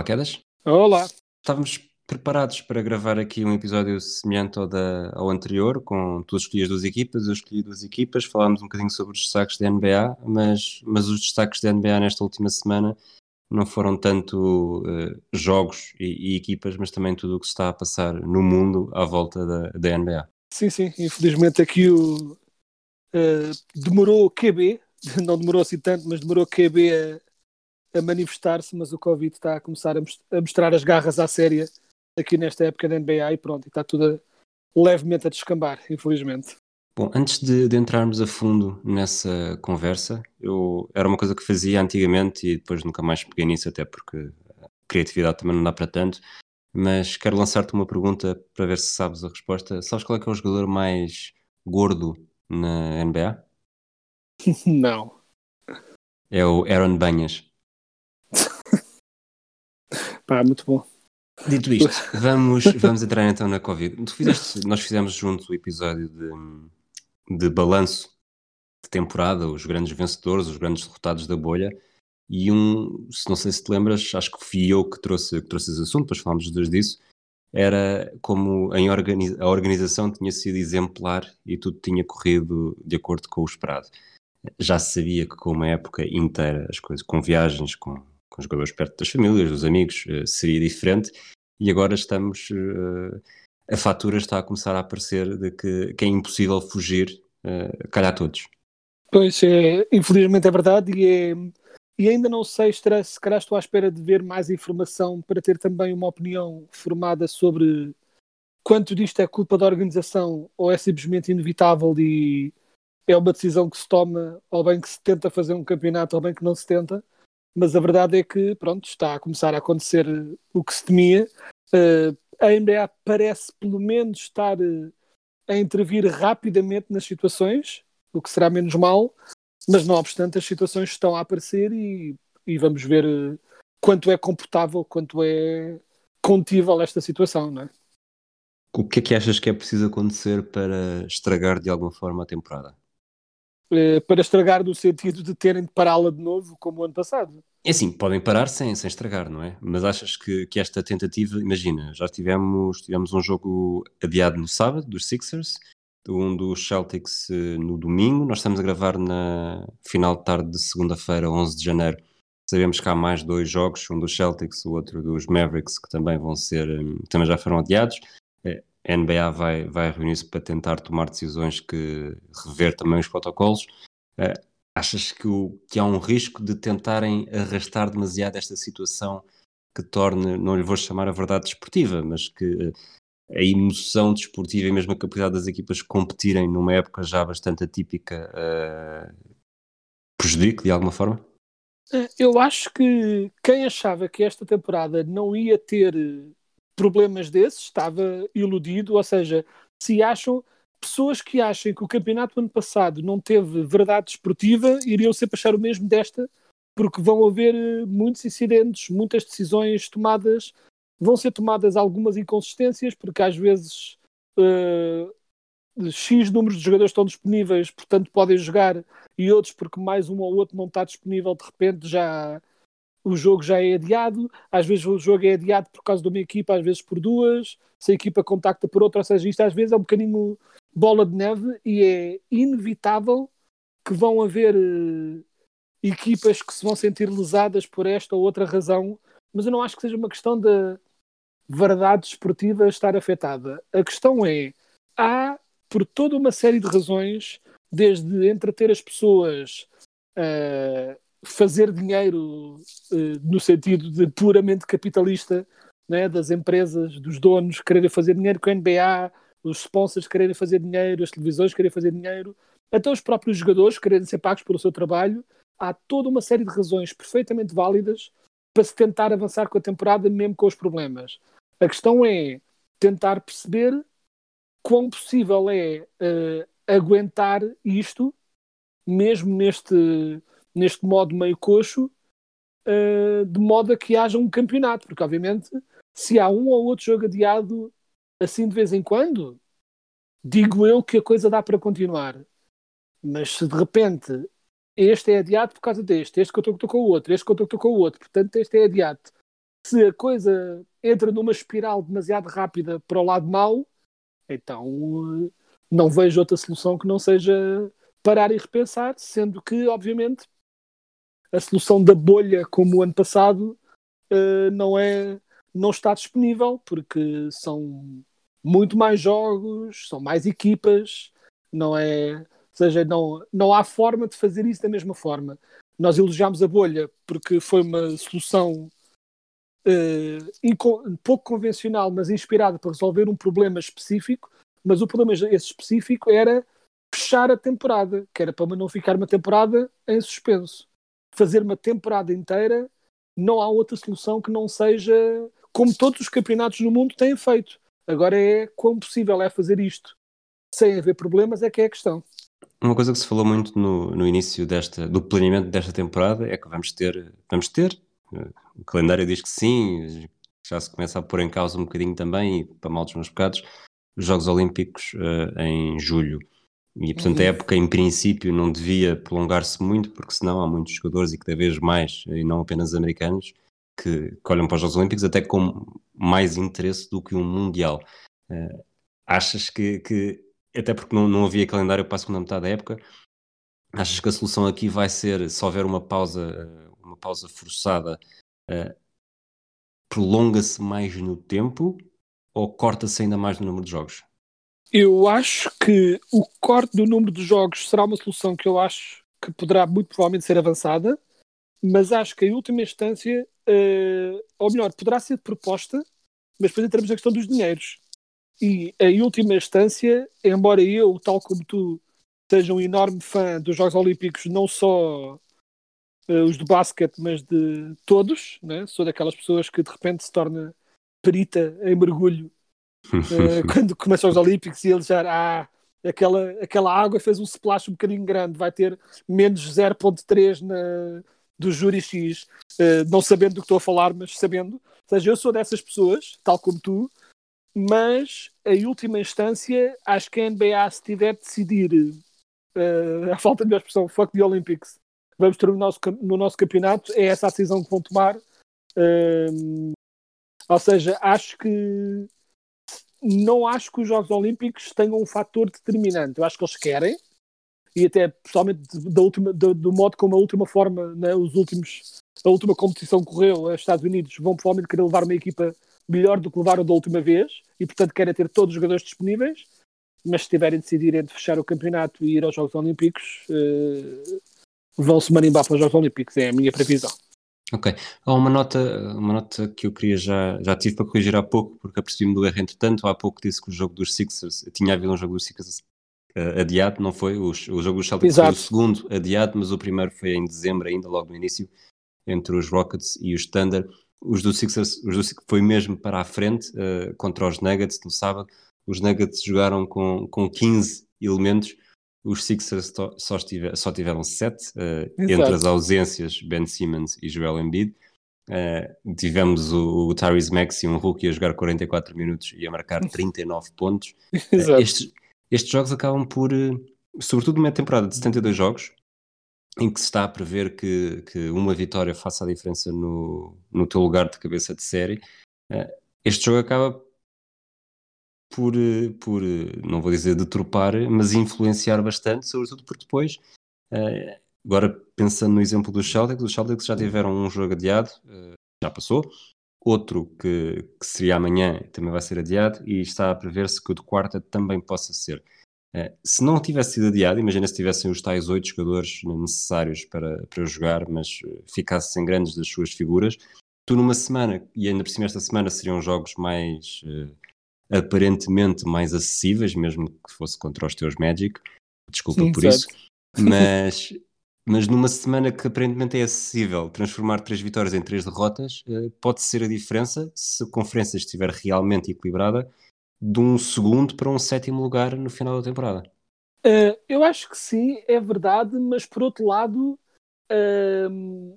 [0.00, 0.40] Olá, Quedas.
[0.64, 1.08] Olá.
[1.42, 6.70] Estávamos preparados para gravar aqui um episódio semelhante ao, da, ao anterior, com tu escolhias
[6.70, 10.80] duas equipas, eu escolhi duas equipas, falámos um bocadinho sobre os destaques da NBA, mas,
[10.86, 12.96] mas os destaques da NBA nesta última semana
[13.50, 17.68] não foram tanto eh, jogos e, e equipas, mas também tudo o que se está
[17.68, 20.26] a passar no mundo à volta da, da NBA.
[20.50, 20.94] Sim, sim.
[20.98, 22.38] Infelizmente aqui o
[23.12, 24.80] eh, demorou o QB,
[25.22, 27.20] não demorou assim tanto, mas demorou o QB
[27.94, 31.26] a, manifestar-se, mas o Covid está a começar a, mos- a mostrar as garras à
[31.28, 31.66] séria
[32.18, 34.20] aqui nesta época da NBA e pronto, está tudo
[34.76, 36.56] a- levemente a descambar, infelizmente.
[36.96, 41.80] Bom, antes de, de entrarmos a fundo nessa conversa, eu era uma coisa que fazia
[41.80, 45.86] antigamente e depois nunca mais peguei nisso, até porque a criatividade também não dá para
[45.86, 46.20] tanto.
[46.72, 49.82] Mas quero lançar-te uma pergunta para ver se sabes a resposta.
[49.82, 51.32] Sabes qual é que é o jogador mais
[51.66, 52.14] gordo
[52.48, 53.44] na NBA?
[54.66, 55.20] Não.
[56.40, 57.34] É o Aaron Banhas.
[60.30, 60.86] Pá, muito bom.
[61.48, 64.08] Dito isto, vamos, vamos entrar então na Covid.
[64.12, 68.16] Fizeste, nós fizemos juntos o episódio de, de balanço
[68.84, 71.68] de temporada, os grandes vencedores, os grandes derrotados da bolha.
[72.28, 75.48] E um, se não sei se te lembras, acho que fui eu que trouxe, que
[75.48, 77.00] trouxe esse assunto, depois falámos os dois disso.
[77.52, 83.28] Era como em organi- a organização tinha sido exemplar e tudo tinha corrido de acordo
[83.28, 83.88] com o esperado.
[84.60, 88.00] Já se sabia que com uma época inteira, as coisas, com viagens, com,
[88.30, 91.10] com os jogadores perto das famílias, dos amigos, eh, seria diferente.
[91.58, 92.48] E agora estamos.
[92.50, 93.20] eh,
[93.70, 98.12] a fatura está a começar a aparecer de que, que é impossível fugir, uh, calhar
[98.12, 98.48] todos.
[99.12, 101.34] Pois, é, infelizmente é verdade e, é,
[101.96, 105.56] e ainda não sei, se calhar estou à espera de ver mais informação para ter
[105.56, 107.94] também uma opinião formada sobre
[108.64, 112.52] quanto disto é culpa da organização ou é simplesmente inevitável e
[113.06, 116.22] é uma decisão que se toma, ou bem que se tenta fazer um campeonato, ou
[116.22, 117.02] bem que não se tenta.
[117.54, 120.06] Mas a verdade é que, pronto, está a começar a acontecer
[120.52, 121.28] o que se temia.
[121.72, 124.90] Eh, a NBA parece, pelo menos, estar eh,
[125.48, 129.14] a intervir rapidamente nas situações, o que será menos mal,
[129.68, 132.16] mas não obstante, as situações estão a aparecer e,
[132.46, 133.38] e vamos ver eh,
[133.80, 135.78] quanto é comportável, quanto é
[136.22, 137.70] contível esta situação, não é?
[138.72, 142.26] O que é que achas que é preciso acontecer para estragar de alguma forma a
[142.26, 142.76] temporada?
[143.72, 147.42] Eh, Para estragar no sentido de terem de pará-la de novo, como o ano passado.
[147.64, 149.56] É assim, podem parar sem, sem estragar, não é?
[149.60, 154.86] Mas achas que, que esta tentativa, imagina, já tivemos, tivemos um jogo adiado no sábado,
[154.86, 155.58] dos Sixers,
[156.08, 160.58] um dos Celtics eh, no domingo, nós estamos a gravar na final de tarde de
[160.58, 161.98] segunda-feira, 11 de janeiro.
[162.48, 166.18] Sabemos que há mais dois jogos, um dos Celtics, o outro dos Mavericks, que também
[166.18, 168.00] vão ser, eh, também já foram adiados.
[168.90, 173.66] A NBA vai, vai reunir-se para tentar tomar decisões que rever também os protocolos.
[174.18, 174.34] Eh,
[174.74, 179.22] Achas que, o- que há um risco de tentarem arrastar demasiado esta situação
[179.76, 182.72] que torne, não lhe vou chamar a verdade desportiva, mas que
[183.30, 187.64] eh, a emoção desportiva e mesmo a capacidade das equipas competirem numa época já bastante
[187.64, 189.12] atípica eh,
[190.16, 191.24] prejudique de alguma forma?
[192.18, 195.94] Eu acho que quem achava que esta temporada não ia ter
[196.80, 199.44] problemas desses estava iludido, ou seja,
[199.78, 200.42] se acham
[200.80, 205.38] pessoas que achem que o campeonato do ano passado não teve verdade desportiva iriam sempre
[205.38, 206.26] achar o mesmo desta,
[206.74, 210.54] porque vão haver eh, muitos incidentes, muitas decisões tomadas,
[210.98, 213.98] vão ser tomadas algumas inconsistências, porque às vezes
[214.38, 215.06] eh,
[215.90, 218.82] X números de jogadores estão disponíveis, portanto podem jogar,
[219.18, 222.40] e outros porque mais um ou outro não está disponível, de repente já
[223.04, 226.18] o jogo já é adiado, às vezes o jogo é adiado por causa de uma
[226.18, 229.54] equipa, às vezes por duas, se a equipa contacta por outra, ou seja, isto às
[229.54, 230.38] vezes é um bocadinho
[230.74, 233.30] bola de neve e é inevitável
[233.84, 235.22] que vão haver eh,
[235.82, 238.98] equipas que se vão sentir lesadas por esta ou outra razão,
[239.32, 240.78] mas eu não acho que seja uma questão da
[241.48, 243.62] verdade esportiva estar afetada.
[243.72, 244.52] A questão é,
[244.96, 245.38] há
[245.68, 247.40] por toda uma série de razões,
[247.72, 249.66] desde entreter as pessoas,
[250.16, 252.58] eh, fazer dinheiro
[252.92, 255.46] eh, no sentido de puramente capitalista,
[255.88, 259.12] né, das empresas, dos donos quererem fazer dinheiro com a NBA,
[259.42, 262.36] os sponsors quererem fazer dinheiro, as televisões quererem fazer dinheiro,
[262.72, 265.24] até os próprios jogadores quererem ser pagos pelo seu trabalho.
[265.58, 268.12] Há toda uma série de razões perfeitamente válidas
[268.54, 271.18] para se tentar avançar com a temporada, mesmo com os problemas.
[271.58, 272.40] A questão é
[272.78, 273.84] tentar perceber
[274.62, 278.14] quão possível é uh, aguentar isto,
[278.86, 280.22] mesmo neste,
[280.54, 281.90] neste modo meio coxo,
[282.66, 285.50] uh, de modo a que haja um campeonato, porque obviamente
[285.94, 287.72] se há um ou outro jogo adiado
[288.20, 289.40] assim de vez em quando,
[290.22, 292.24] digo eu que a coisa dá para continuar.
[293.02, 294.12] Mas se de repente
[294.76, 297.78] este é adiado por causa deste, este contactou com o outro, este contactou com o
[297.78, 299.00] outro, portanto este é adiado.
[299.66, 303.66] Se a coisa entra numa espiral demasiado rápida para o lado mau,
[304.28, 305.30] então eh,
[305.70, 307.70] não vejo outra solução que não seja
[308.02, 310.26] parar e repensar, sendo que, obviamente,
[311.32, 313.58] a solução da bolha, como o ano passado,
[314.12, 315.20] uh, não é
[315.52, 318.02] não está disponível porque são
[318.42, 321.12] muito mais jogos, são mais equipas,
[321.52, 325.38] não é, ou seja, não, não há forma de fazer isso da mesma forma.
[325.78, 328.70] Nós elogiámos a bolha porque foi uma solução
[329.66, 334.30] uh, pouco convencional, mas inspirada para resolver um problema específico,
[334.64, 336.46] mas o problema esse específico era
[336.94, 340.69] fechar a temporada, que era para não ficar uma temporada em suspenso.
[341.14, 342.70] Fazer uma temporada inteira,
[343.16, 344.94] não há outra solução que não seja
[345.52, 347.58] como todos os campeonatos no mundo têm feito.
[347.86, 349.96] Agora é quão possível é fazer isto
[350.54, 352.02] sem haver problemas, é que é a questão.
[352.62, 356.36] Uma coisa que se falou muito no, no início desta, do planeamento desta temporada é
[356.36, 357.78] que vamos ter, vamos ter,
[358.14, 360.06] eh, o calendário diz que sim,
[360.46, 363.08] já se começa a pôr em causa um bocadinho também, e para mal dos meus
[363.08, 363.42] pecados,
[363.96, 366.18] os Jogos Olímpicos uh, em julho.
[366.76, 367.24] E, portanto, uhum.
[367.24, 371.36] a época, em princípio, não devia prolongar-se muito, porque senão há muitos jogadores e cada
[371.36, 373.32] vez mais, e não apenas americanos,
[373.76, 377.82] que, que olham para os Jogos Olímpicos até com mais interesse do que um Mundial.
[378.30, 378.64] Uh,
[379.06, 380.24] achas que, que,
[380.54, 382.78] até porque não, não havia calendário para a segunda metade da época,
[383.72, 387.98] achas que a solução aqui vai ser, se houver uma pausa, uma pausa forçada,
[388.50, 388.74] uh,
[389.88, 391.76] prolonga-se mais no tempo
[392.32, 394.04] ou corta-se ainda mais no número de jogos?
[394.72, 399.02] Eu acho que o corte do número de jogos será uma solução que eu acho
[399.20, 400.96] que poderá muito provavelmente ser avançada,
[401.62, 405.76] mas acho que em última instância, uh, ou melhor, poderá ser proposta,
[406.38, 407.80] mas depois entramos na questão dos dinheiros.
[408.40, 411.80] E em última instância, embora eu, tal como tu,
[412.30, 415.16] seja um enorme fã dos Jogos Olímpicos, não só
[416.08, 418.66] uh, os de basquete, mas de todos, né?
[418.68, 420.54] sou daquelas pessoas que de repente se torna
[421.02, 422.30] perita em mergulho
[423.52, 425.48] quando começam os Olímpicos e eles já ah,
[425.84, 428.78] aquela, aquela água fez um splash um bocadinho grande, vai ter
[429.08, 431.02] menos 0.3 na,
[431.38, 432.26] do júri X,
[432.58, 434.54] uh, não sabendo do que estou a falar, mas sabendo.
[434.54, 436.90] Ou seja, eu sou dessas pessoas, tal como tu,
[437.54, 441.72] mas em última instância, acho que a NBA, se tiver de decidir,
[442.56, 444.78] uh, a falta de minha expressão, fuck the Olympics,
[445.18, 448.16] vamos ter no nosso, no nosso campeonato, é essa a decisão que vão tomar.
[448.76, 449.72] Uh,
[450.48, 452.08] ou seja, acho que
[453.02, 456.18] não acho que os Jogos Olímpicos tenham um fator determinante.
[456.18, 456.96] Eu acho que eles querem,
[457.74, 462.00] e até pessoalmente da última, do, do modo como a última forma, né, os últimos,
[462.24, 465.54] a última competição correu aos Estados Unidos, vão provavelmente querer levar uma equipa
[465.88, 469.44] melhor do que levaram da última vez e portanto querem ter todos os jogadores disponíveis.
[470.04, 474.20] Mas se tiverem de decidir entre fechar o campeonato e ir aos Jogos Olímpicos, uh,
[474.78, 476.90] vão-se marimbar para os Jogos Olímpicos, é a minha previsão.
[477.52, 477.74] Ok.
[478.04, 478.58] Há uma nota,
[478.96, 482.24] uma nota que eu queria já, já tive para corrigir há pouco, porque apercebi-me do
[482.24, 482.86] erro entretanto.
[482.86, 485.62] Há pouco disse que o jogo dos Sixers, tinha havido um jogo dos Sixers
[486.16, 487.16] uh, adiado, não foi?
[487.16, 488.32] O, o jogo dos Celtics Exato.
[488.32, 491.48] foi o segundo adiado, mas o primeiro foi em dezembro ainda, logo no início,
[492.06, 493.68] entre os Rockets e os Thunder.
[494.00, 497.80] Os do Sixers, os do Sixers foi mesmo para a frente, uh, contra os Nuggets
[497.84, 498.28] no sábado.
[498.66, 501.56] Os Nuggets jogaram com, com 15 elementos,
[502.02, 507.38] os Sixers só, estiver, só tiveram sete, uh, entre as ausências Ben Simmons e Joel
[507.38, 507.74] Embiid.
[508.28, 512.80] Uh, tivemos o, o Tyrese Maxey, um rookie, a jogar 44 minutos e a marcar
[512.88, 513.94] 39 pontos.
[514.14, 514.92] Uh, estes,
[515.30, 516.30] estes jogos acabam por,
[517.00, 518.72] sobretudo numa temporada de 72 jogos,
[519.58, 523.66] em que se está a prever que, que uma vitória faça a diferença no, no
[523.66, 525.00] teu lugar de cabeça de série.
[526.04, 526.80] este jogo acaba
[528.30, 533.18] por, eh, por, eh, não vou dizer deturpar, mas influenciar bastante, sobretudo porque depois,
[533.72, 537.90] uh, agora pensando no exemplo dos Celtics, os Celtics já tiveram um jogo adiado,
[538.62, 539.10] já passou,
[539.60, 543.74] outro que, que, seria amanhã também vai ser adiado e está a prever-se que o
[543.74, 545.22] de quarta também possa ser.
[546.04, 550.44] Se não tivesse sido adiado, imagina se tivessem os tais oito jogadores necessários para, para
[550.44, 551.20] jogar, mas
[551.52, 553.16] ficasse sem grandes das suas figuras,
[553.66, 556.82] tu numa semana, e ainda por cima esta semana seriam jogos mais
[557.70, 561.40] aparentemente mais acessíveis, mesmo que fosse contra os teus Magic.
[561.90, 562.56] Desculpa Sim, por certo.
[562.56, 562.68] isso.
[563.18, 563.92] Mas,
[564.46, 569.22] mas numa semana que aparentemente é acessível, transformar três vitórias em três derrotas eh, pode
[569.22, 572.50] ser a diferença se a conferência estiver realmente equilibrada
[573.00, 575.82] de um segundo para um sétimo lugar no final da temporada.
[576.44, 579.78] Uh, eu acho que sim, é verdade, mas por outro lado,
[580.90, 581.36] um,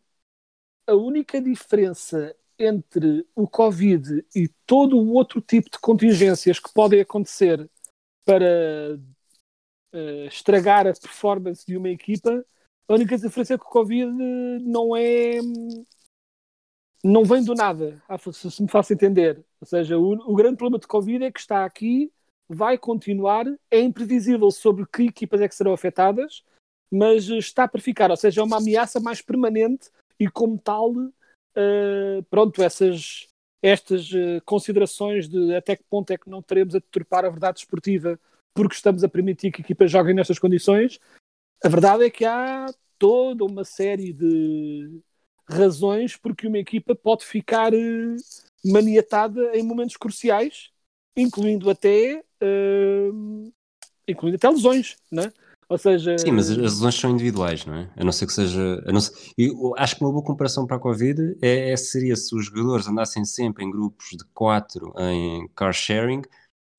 [0.87, 7.01] a única diferença entre o Covid e todo o outro tipo de contingências que podem
[7.01, 7.69] acontecer
[8.25, 8.97] para
[9.93, 12.45] uh, estragar a performance de uma equipa,
[12.87, 14.11] a única diferença é que o Covid
[14.61, 15.39] não é.
[17.03, 18.01] não vem do nada,
[18.33, 19.43] se me faço entender.
[19.61, 22.11] Ou seja, o, o grande problema de Covid é que está aqui
[22.47, 26.43] vai continuar, é imprevisível sobre que equipas é que serão afetadas,
[26.91, 29.89] mas está para ficar, ou seja, é uma ameaça mais permanente
[30.19, 30.93] e como tal,
[31.57, 33.27] uh, pronto, essas
[33.61, 37.59] estas uh, considerações de até que ponto é que não teremos a deturpar a verdade
[37.59, 38.19] esportiva
[38.53, 40.99] porque estamos a permitir que equipas joguem nestas condições,
[41.63, 42.67] a verdade é que há
[42.99, 45.01] toda uma série de
[45.47, 48.15] razões porque uma equipa pode ficar uh,
[48.65, 50.71] maniatada em momentos cruciais,
[51.15, 52.23] incluindo até
[54.05, 55.31] incluindo até lesões, né?
[55.69, 56.17] Ou seja.
[56.17, 57.89] Sim, mas as lesões são individuais, não é?
[57.95, 58.83] A não ser que seja.
[58.85, 62.15] A não ser, eu acho que uma boa comparação para a Covid é, é, seria
[62.15, 66.21] se os jogadores andassem sempre em grupos de quatro em car sharing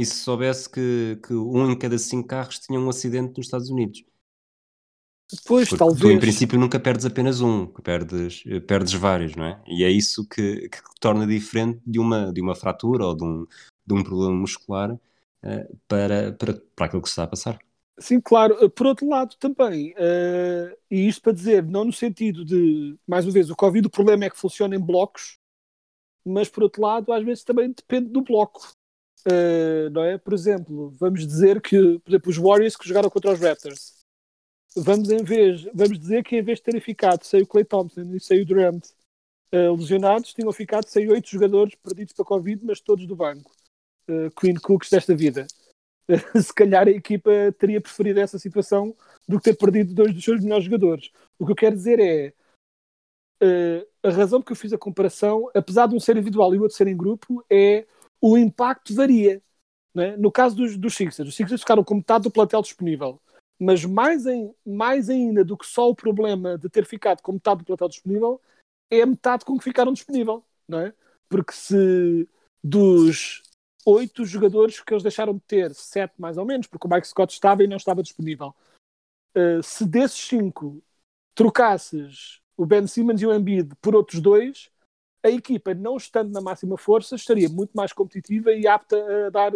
[0.00, 3.70] e se soubesse que, que um em cada cinco carros tinha um acidente nos Estados
[3.70, 4.04] Unidos.
[5.46, 6.00] Pois, Porque talvez.
[6.00, 9.60] tu, em princípio, nunca perdes apenas um, perdes, perdes vários, não é?
[9.66, 13.46] E é isso que, que torna diferente de uma, de uma fratura ou de um,
[13.86, 17.58] de um problema muscular uh, para, para, para aquilo que se está a passar.
[17.98, 18.68] Sim, claro.
[18.70, 23.32] Por outro lado, também, uh, e isto para dizer, não no sentido de, mais uma
[23.32, 25.38] vez, o Covid, o problema é que funciona em blocos,
[26.24, 28.72] mas por outro lado, às vezes também depende do bloco.
[29.26, 30.18] Uh, não é?
[30.18, 34.04] Por exemplo, vamos dizer que, por exemplo, os Warriors que jogaram contra os Raptors,
[34.76, 38.02] vamos, em vez, vamos dizer que em vez de terem ficado sem o Clay Thompson
[38.14, 38.84] e sem o Durant
[39.54, 43.52] uh, lesionados, tinham ficado sem oito jogadores perdidos para Covid, mas todos do banco.
[44.08, 45.46] Uh, Queen Cooks desta vida.
[46.40, 48.94] se calhar a equipa teria preferido essa situação
[49.26, 51.10] do que ter perdido dois dos seus melhores jogadores.
[51.38, 52.32] O que eu quero dizer é
[53.42, 56.62] uh, a razão que eu fiz a comparação, apesar de um ser individual e o
[56.62, 57.86] outro ser em grupo, é
[58.20, 59.42] o impacto varia.
[59.96, 60.16] É?
[60.16, 63.20] No caso dos, dos Sixers, os Sixers ficaram com metade do plantel disponível,
[63.60, 67.58] mas mais, em, mais ainda do que só o problema de ter ficado com metade
[67.58, 68.40] do plantel disponível,
[68.90, 70.92] é a metade com que ficaram disponível, não é?
[71.28, 72.28] Porque se
[72.62, 73.43] dos
[73.86, 77.32] oito jogadores que eles deixaram de ter, sete mais ou menos, porque o Mike Scott
[77.32, 78.54] estava e não estava disponível.
[79.36, 80.82] Uh, se desses cinco
[81.34, 84.70] trocasses o Ben Simmons e o Embiid por outros dois,
[85.24, 89.52] a equipa, não estando na máxima força, estaria muito mais competitiva e apta a dar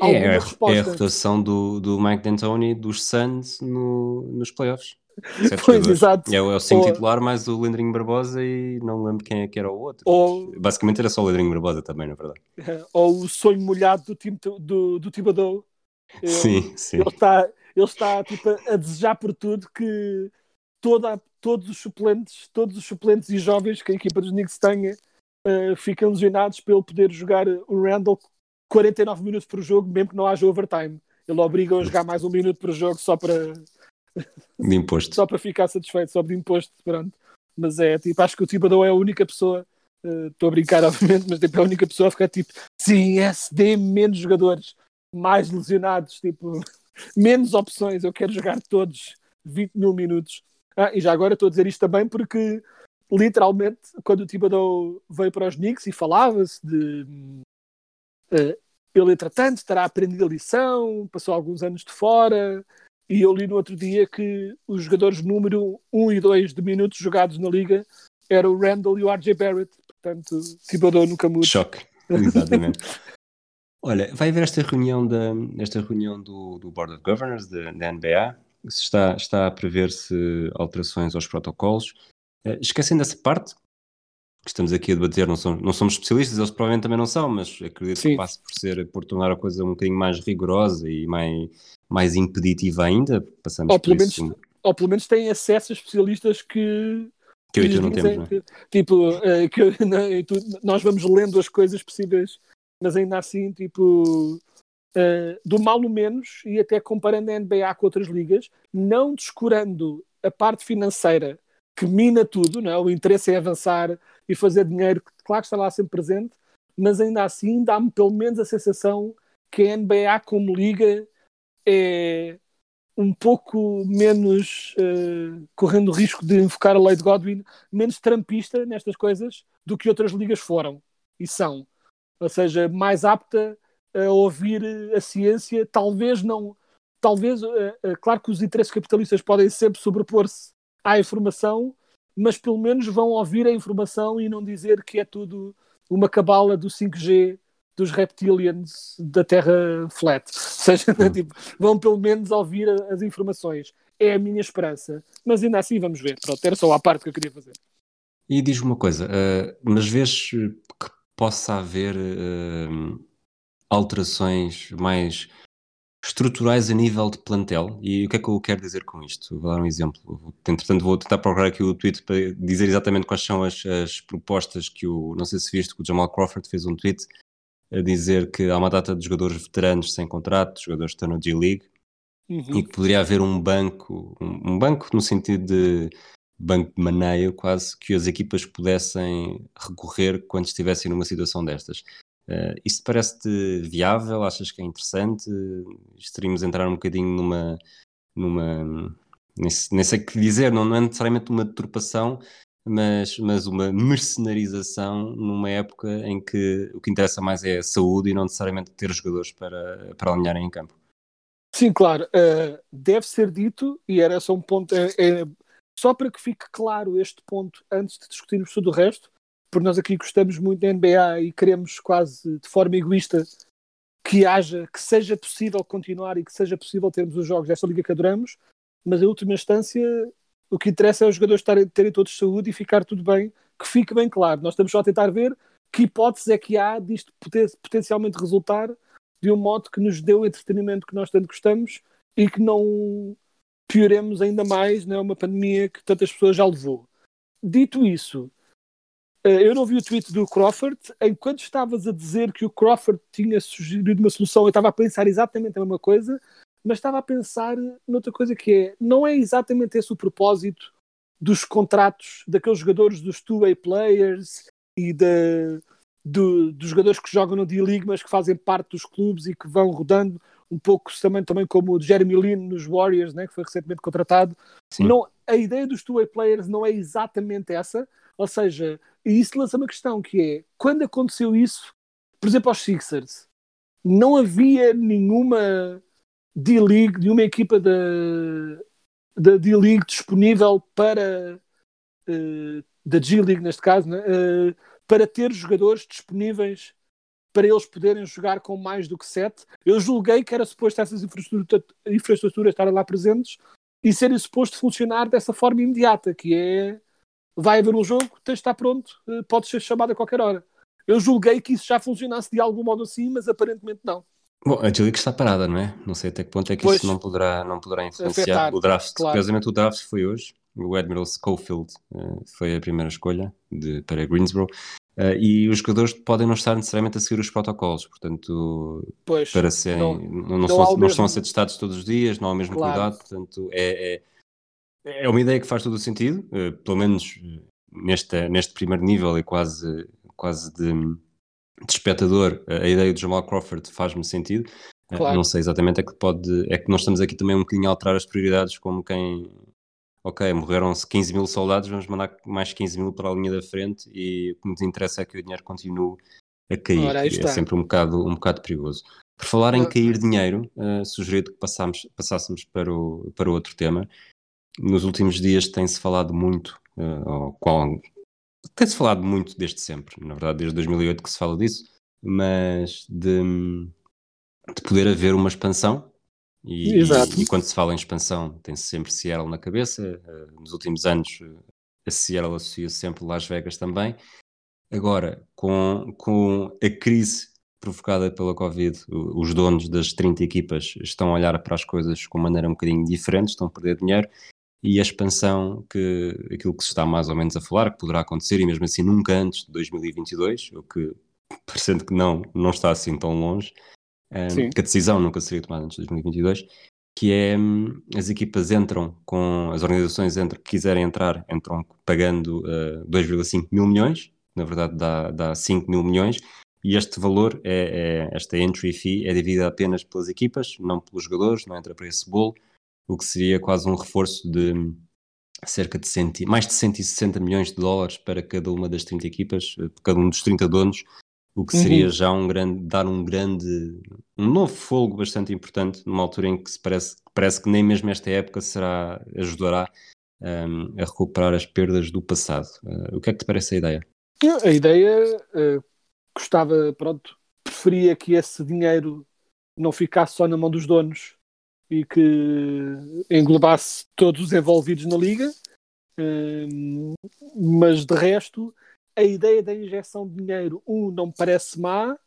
[0.00, 0.76] alguma é, resposta.
[0.76, 4.96] É a rotação do, do Mike D'Antoni dos Suns no, nos playoffs.
[5.64, 6.30] Pois, exato.
[6.32, 9.48] É, é o 5 Ou- titular mais o Lendrinho Barbosa e não lembro quem é
[9.48, 10.04] que era o outro.
[10.06, 12.40] Ou- Basicamente era só o Lendrinho Barbosa também, na verdade.
[12.92, 15.64] Ou o sonho molhado do, time, do, do Thibodeau.
[16.22, 16.96] Ele- Sim, sim.
[16.98, 20.30] Ele está, ele está tipo, a, desejar por tudo que
[20.80, 24.96] toda, todos os suplentes, todos os suplentes e jovens que a equipa dos Knicks tenha
[25.44, 28.18] eh, fiquem lesionados para ele poder jogar o Randall
[28.68, 31.00] 49 minutos por jogo, mesmo que não haja overtime.
[31.26, 33.52] Ele obriga a jogar mais um minuto por jogo só para,
[34.58, 35.14] De imposto.
[35.14, 36.72] só para ficar satisfeito, só de imposto.
[36.84, 37.12] Pronto.
[37.56, 39.66] Mas é tipo, acho que o Thibodeau é a única pessoa.
[40.04, 43.16] eh, Estou a brincar, obviamente, mas tipo, é a única pessoa a ficar tipo, sim,
[43.52, 44.74] dê menos jogadores,
[45.14, 46.60] mais lesionados, tipo,
[47.16, 48.04] menos opções.
[48.04, 50.42] Eu quero jogar todos 20 mil minutos.
[50.76, 52.62] Ah, e já agora estou a dizer isto também porque,
[53.10, 57.06] literalmente, quando o Thibodeau veio para os Knicks e falava-se de.
[58.30, 58.58] eh,
[58.94, 62.64] ele, entretanto, terá aprendido a lição, passou alguns anos de fora,
[63.08, 66.98] e eu li no outro dia que os jogadores número 1 e 2 de minutos
[66.98, 67.86] jogados na liga
[68.28, 69.70] eram o Randall e o RJ Barrett.
[69.86, 71.46] Portanto, Thibodeau nunca muda.
[71.46, 71.84] Choque.
[72.08, 72.78] Exatamente.
[73.82, 77.92] Olha, vai haver esta reunião, da, esta reunião do, do Board of Governors da, da
[77.92, 78.36] NBA.
[78.64, 81.94] Está, está a prever-se alterações aos protocolos.
[82.44, 83.54] Eh, esquecendo essa parte,
[84.46, 87.28] que estamos aqui a debater, não somos, não somos especialistas, eles provavelmente também não são,
[87.28, 88.10] mas acredito Sim.
[88.10, 91.48] que passe por, ser, por tornar a coisa um bocadinho mais rigorosa e mais,
[91.88, 93.20] mais impeditiva ainda.
[93.42, 94.18] Passamos Ou pelo, menos,
[94.62, 97.08] ou pelo menos têm acesso a especialistas que.
[97.52, 98.42] Que eu e tu não temos, não é?
[98.70, 102.38] Tipo, eh, que, não, tu- nós vamos lendo as coisas possíveis,
[102.82, 104.38] mas ainda assim, tipo,
[104.94, 110.04] eh, do mal o menos, e até comparando a NBA com outras ligas, não descurando
[110.22, 111.38] a parte financeira
[111.78, 112.78] que mina tudo, não é?
[112.78, 116.32] o interesse é avançar e fazer dinheiro, que claro que está lá sempre presente,
[116.76, 119.14] mas ainda assim dá-me pelo menos a sensação
[119.50, 121.06] que a NBA como liga
[121.66, 122.38] é
[122.96, 128.96] um pouco menos uh, correndo o risco de invocar a de Godwin, menos trampista nestas
[128.96, 130.82] coisas do que outras ligas foram
[131.20, 131.66] e são.
[132.18, 133.58] Ou seja, mais apta
[133.94, 134.62] a ouvir
[134.94, 136.56] a ciência, talvez não.
[137.00, 141.74] Talvez, uh, uh, claro que os interesses capitalistas podem sempre sobrepor-se à informação,
[142.16, 145.54] mas pelo menos vão ouvir a informação e não dizer que é tudo
[145.90, 147.38] uma cabala do 5G
[147.76, 150.24] dos reptilians da Terra flat.
[150.26, 151.10] Ou seja, hum.
[151.12, 153.72] tipo, vão pelo menos ouvir as informações.
[153.98, 155.04] É a minha esperança.
[155.24, 156.16] Mas ainda assim vamos ver.
[156.20, 157.52] Pronto, era só a parte que eu queria fazer.
[158.28, 160.56] E diz uma coisa, uh, mas vês que
[161.14, 163.04] possa haver uh,
[163.70, 165.28] alterações mais
[166.04, 167.78] estruturais a nível de plantel.
[167.82, 169.38] E o que é que eu quero dizer com isto?
[169.38, 170.34] Vou dar um exemplo.
[170.46, 174.68] Entretanto, vou tentar procurar aqui o tweet para dizer exatamente quais são as, as propostas
[174.68, 175.14] que o.
[175.16, 177.06] Não sei se viste que o Jamal Crawford fez um tweet
[177.70, 181.22] a dizer que há uma data de jogadores veteranos sem contrato, jogadores que estão no
[181.22, 181.68] G-League,
[182.28, 182.58] uhum.
[182.58, 185.90] e que poderia haver um banco, um, um, banco no sentido de
[186.38, 191.82] banco de maneio quase, que as equipas pudessem recorrer quando estivessem numa situação destas.
[192.28, 194.22] Uh, isto parece-te viável?
[194.22, 195.30] Achas que é interessante?
[195.96, 197.58] Estaríamos a entrar um bocadinho numa.
[198.14, 198.64] numa
[199.38, 202.18] nem, nem sei o que dizer, não, não é necessariamente uma deturpação,
[202.66, 208.10] mas, mas uma mercenarização numa época em que o que interessa mais é a saúde
[208.10, 210.74] e não necessariamente ter jogadores para, para alinharem em campo.
[211.54, 215.24] Sim, claro, uh, deve ser dito, e era só um ponto, é, é,
[215.78, 219.10] só para que fique claro este ponto antes de discutirmos tudo o resto,
[219.50, 223.22] porque nós aqui gostamos muito da NBA e queremos quase de forma egoísta
[224.04, 227.82] que haja, que seja possível continuar e que seja possível termos os jogos desta liga
[227.82, 228.36] que adoramos,
[228.84, 229.82] mas em última instância
[230.50, 233.66] o que interessa é os jogadores terem, terem todos saúde e ficar tudo bem, que
[233.66, 234.42] fique bem claro.
[234.42, 235.36] Nós estamos só a tentar ver
[235.72, 238.70] que hipóteses é que há disto poten potencialmente resultar
[239.20, 241.82] de um modo que nos dê o entretenimento que nós tanto gostamos
[242.16, 243.16] e que não
[243.68, 246.88] pioremos ainda mais né, uma pandemia que tantas pessoas já levou.
[247.42, 248.30] Dito isso,
[249.24, 250.78] eh, eu não vi o tweet do Crawford.
[251.00, 255.06] Enquanto estavas a dizer que o Crawford tinha sugerido uma solução, eu estava a pensar
[255.06, 256.20] exatamente a mesma coisa
[256.66, 260.72] mas estava a pensar noutra coisa que é, não é exatamente esse o propósito
[261.20, 265.60] dos contratos daqueles jogadores dos two-way players e de,
[266.04, 269.46] de, dos jogadores que jogam no D-League, mas que fazem parte dos clubes e que
[269.46, 273.44] vão rodando um pouco também, também como o Jeremy Lin nos Warriors, né, que foi
[273.44, 274.36] recentemente contratado.
[274.80, 279.56] Não, a ideia dos two-way players não é exatamente essa, ou seja, e isso lança
[279.56, 281.72] uma questão que é, quando aconteceu isso,
[282.20, 283.28] por exemplo, aos Sixers,
[283.84, 285.80] não havia nenhuma
[286.36, 287.72] D-League, de uma equipa da,
[289.16, 291.40] da D-League disponível para
[292.08, 293.98] uh, da G-League neste caso, né?
[294.00, 294.54] uh,
[294.86, 296.74] para ter jogadores disponíveis
[297.32, 299.44] para eles poderem jogar com mais do que sete.
[299.64, 303.38] Eu julguei que era suposto essas infraestruturas, infraestruturas estarem lá presentes
[303.82, 306.80] e serem suposto funcionar dessa forma imediata, que é
[307.38, 310.44] vai haver um jogo, tens de estar pronto, uh, pode ser chamado a qualquer hora.
[310.86, 314.04] Eu julguei que isso já funcionasse de algum modo assim, mas aparentemente não.
[314.46, 315.74] Bom, a G-League está parada, não é?
[315.84, 318.22] Não sei até que ponto é que pois, isso não poderá, não poderá influenciar.
[318.22, 319.12] Afetar, o draft, claro.
[319.12, 320.34] curiosamente, o draft foi hoje.
[320.54, 324.46] O Admiral Schofield uh, foi a primeira escolha de, para Greensboro.
[324.96, 329.50] Uh, e os jogadores podem não estar necessariamente a seguir os protocolos, portanto, pois, para
[329.50, 332.32] serem, não, não, não, são, não estão a ser testados todos os dias, não há
[332.32, 332.72] o mesmo claro.
[332.72, 334.02] cuidado, portanto, é,
[334.86, 337.20] é, é, uma ideia que faz todo o sentido, uh, pelo menos
[337.70, 340.72] neste, neste primeiro nível é quase, quase de
[341.64, 344.50] de espectador, a ideia do Jamal Crawford faz-me sentido.
[344.90, 345.16] Eh, claro.
[345.16, 346.46] Não sei exatamente, é que pode.
[346.52, 349.30] É que nós estamos aqui também um bocadinho a alterar as prioridades, como quem.
[350.04, 353.90] Ok, morreram-se 15 mil soldados, vamos mandar mais 15 mil para a linha da frente
[353.92, 355.96] e o que nos interessa é que o dinheiro continue
[356.48, 356.86] a cair.
[356.86, 358.84] Ora, é sempre um bocado, um bocado perigoso.
[359.16, 363.88] Por falar em cair dinheiro, uh, sugerido que passássemos, passássemos para, o, para outro tema.
[364.60, 367.66] Nos últimos dias tem-se falado muito, uh, qual,
[368.54, 371.64] tem-se falado muito desde sempre, na verdade, desde 2008 que se fala disso,
[372.02, 373.20] mas de,
[374.54, 375.92] de poder haver uma expansão.
[376.44, 377.18] E, Exato.
[377.18, 380.00] E, e, quando se fala em expansão, tem-se sempre Seattle na cabeça.
[380.06, 381.18] Uh, nos últimos anos,
[381.86, 383.96] a Seattle associa -se sempre Las Vegas também.
[384.70, 387.28] Agora, com, com a crise
[387.60, 392.18] provocada pela Covid, os donos das 30 equipas estão a olhar para as coisas com
[392.18, 394.08] maneira um bocadinho diferente, estão a perder dinheiro
[394.66, 398.00] e a expansão que aquilo que se está mais ou menos a falar, que poderá
[398.00, 400.92] acontecer, e mesmo assim nunca antes de 2022, o que
[401.46, 403.52] parecendo que não, não está assim tão longe,
[404.12, 406.44] um, que a decisão nunca seria tomada antes de 2022,
[406.98, 412.40] que é um, as equipas entram com, as organizações entram, que quiserem entrar, entram pagando
[412.40, 416.18] uh, 2,5 mil milhões, na verdade dá, dá 5 mil milhões,
[416.64, 421.04] e este valor, é, é, esta entry fee, é dividida apenas pelas equipas, não pelos
[421.04, 422.34] jogadores, não entra para esse bolo,
[422.88, 424.54] o que seria quase um reforço de
[425.44, 429.54] cerca de cento, mais de 160 milhões de dólares para cada uma das 30 equipas,
[429.60, 430.84] eh, cada um dos 30 donos,
[431.34, 431.90] o que seria Uhum.
[431.90, 433.46] já um grande, dar um grande,
[434.16, 437.90] um novo fogo bastante importante, numa altura em que se parece, parece que nem mesmo
[437.90, 439.70] esta época será, ajudará
[440.20, 442.48] um, a recuperar as perdas do passado.
[442.64, 443.86] Uh, o que é que te parece a ideia?
[444.42, 445.58] A ideia eh,
[446.14, 449.06] gostava, pronto, preferia que esse dinheiro
[449.58, 451.15] não ficasse só na mão dos donos
[451.70, 452.00] e que
[453.10, 455.32] englobasse todos os envolvidos na liga,
[455.98, 456.94] Hum,
[457.34, 458.54] mas de resto,
[458.94, 461.98] a ideia da injeção de dinheiro, um, não me parece má,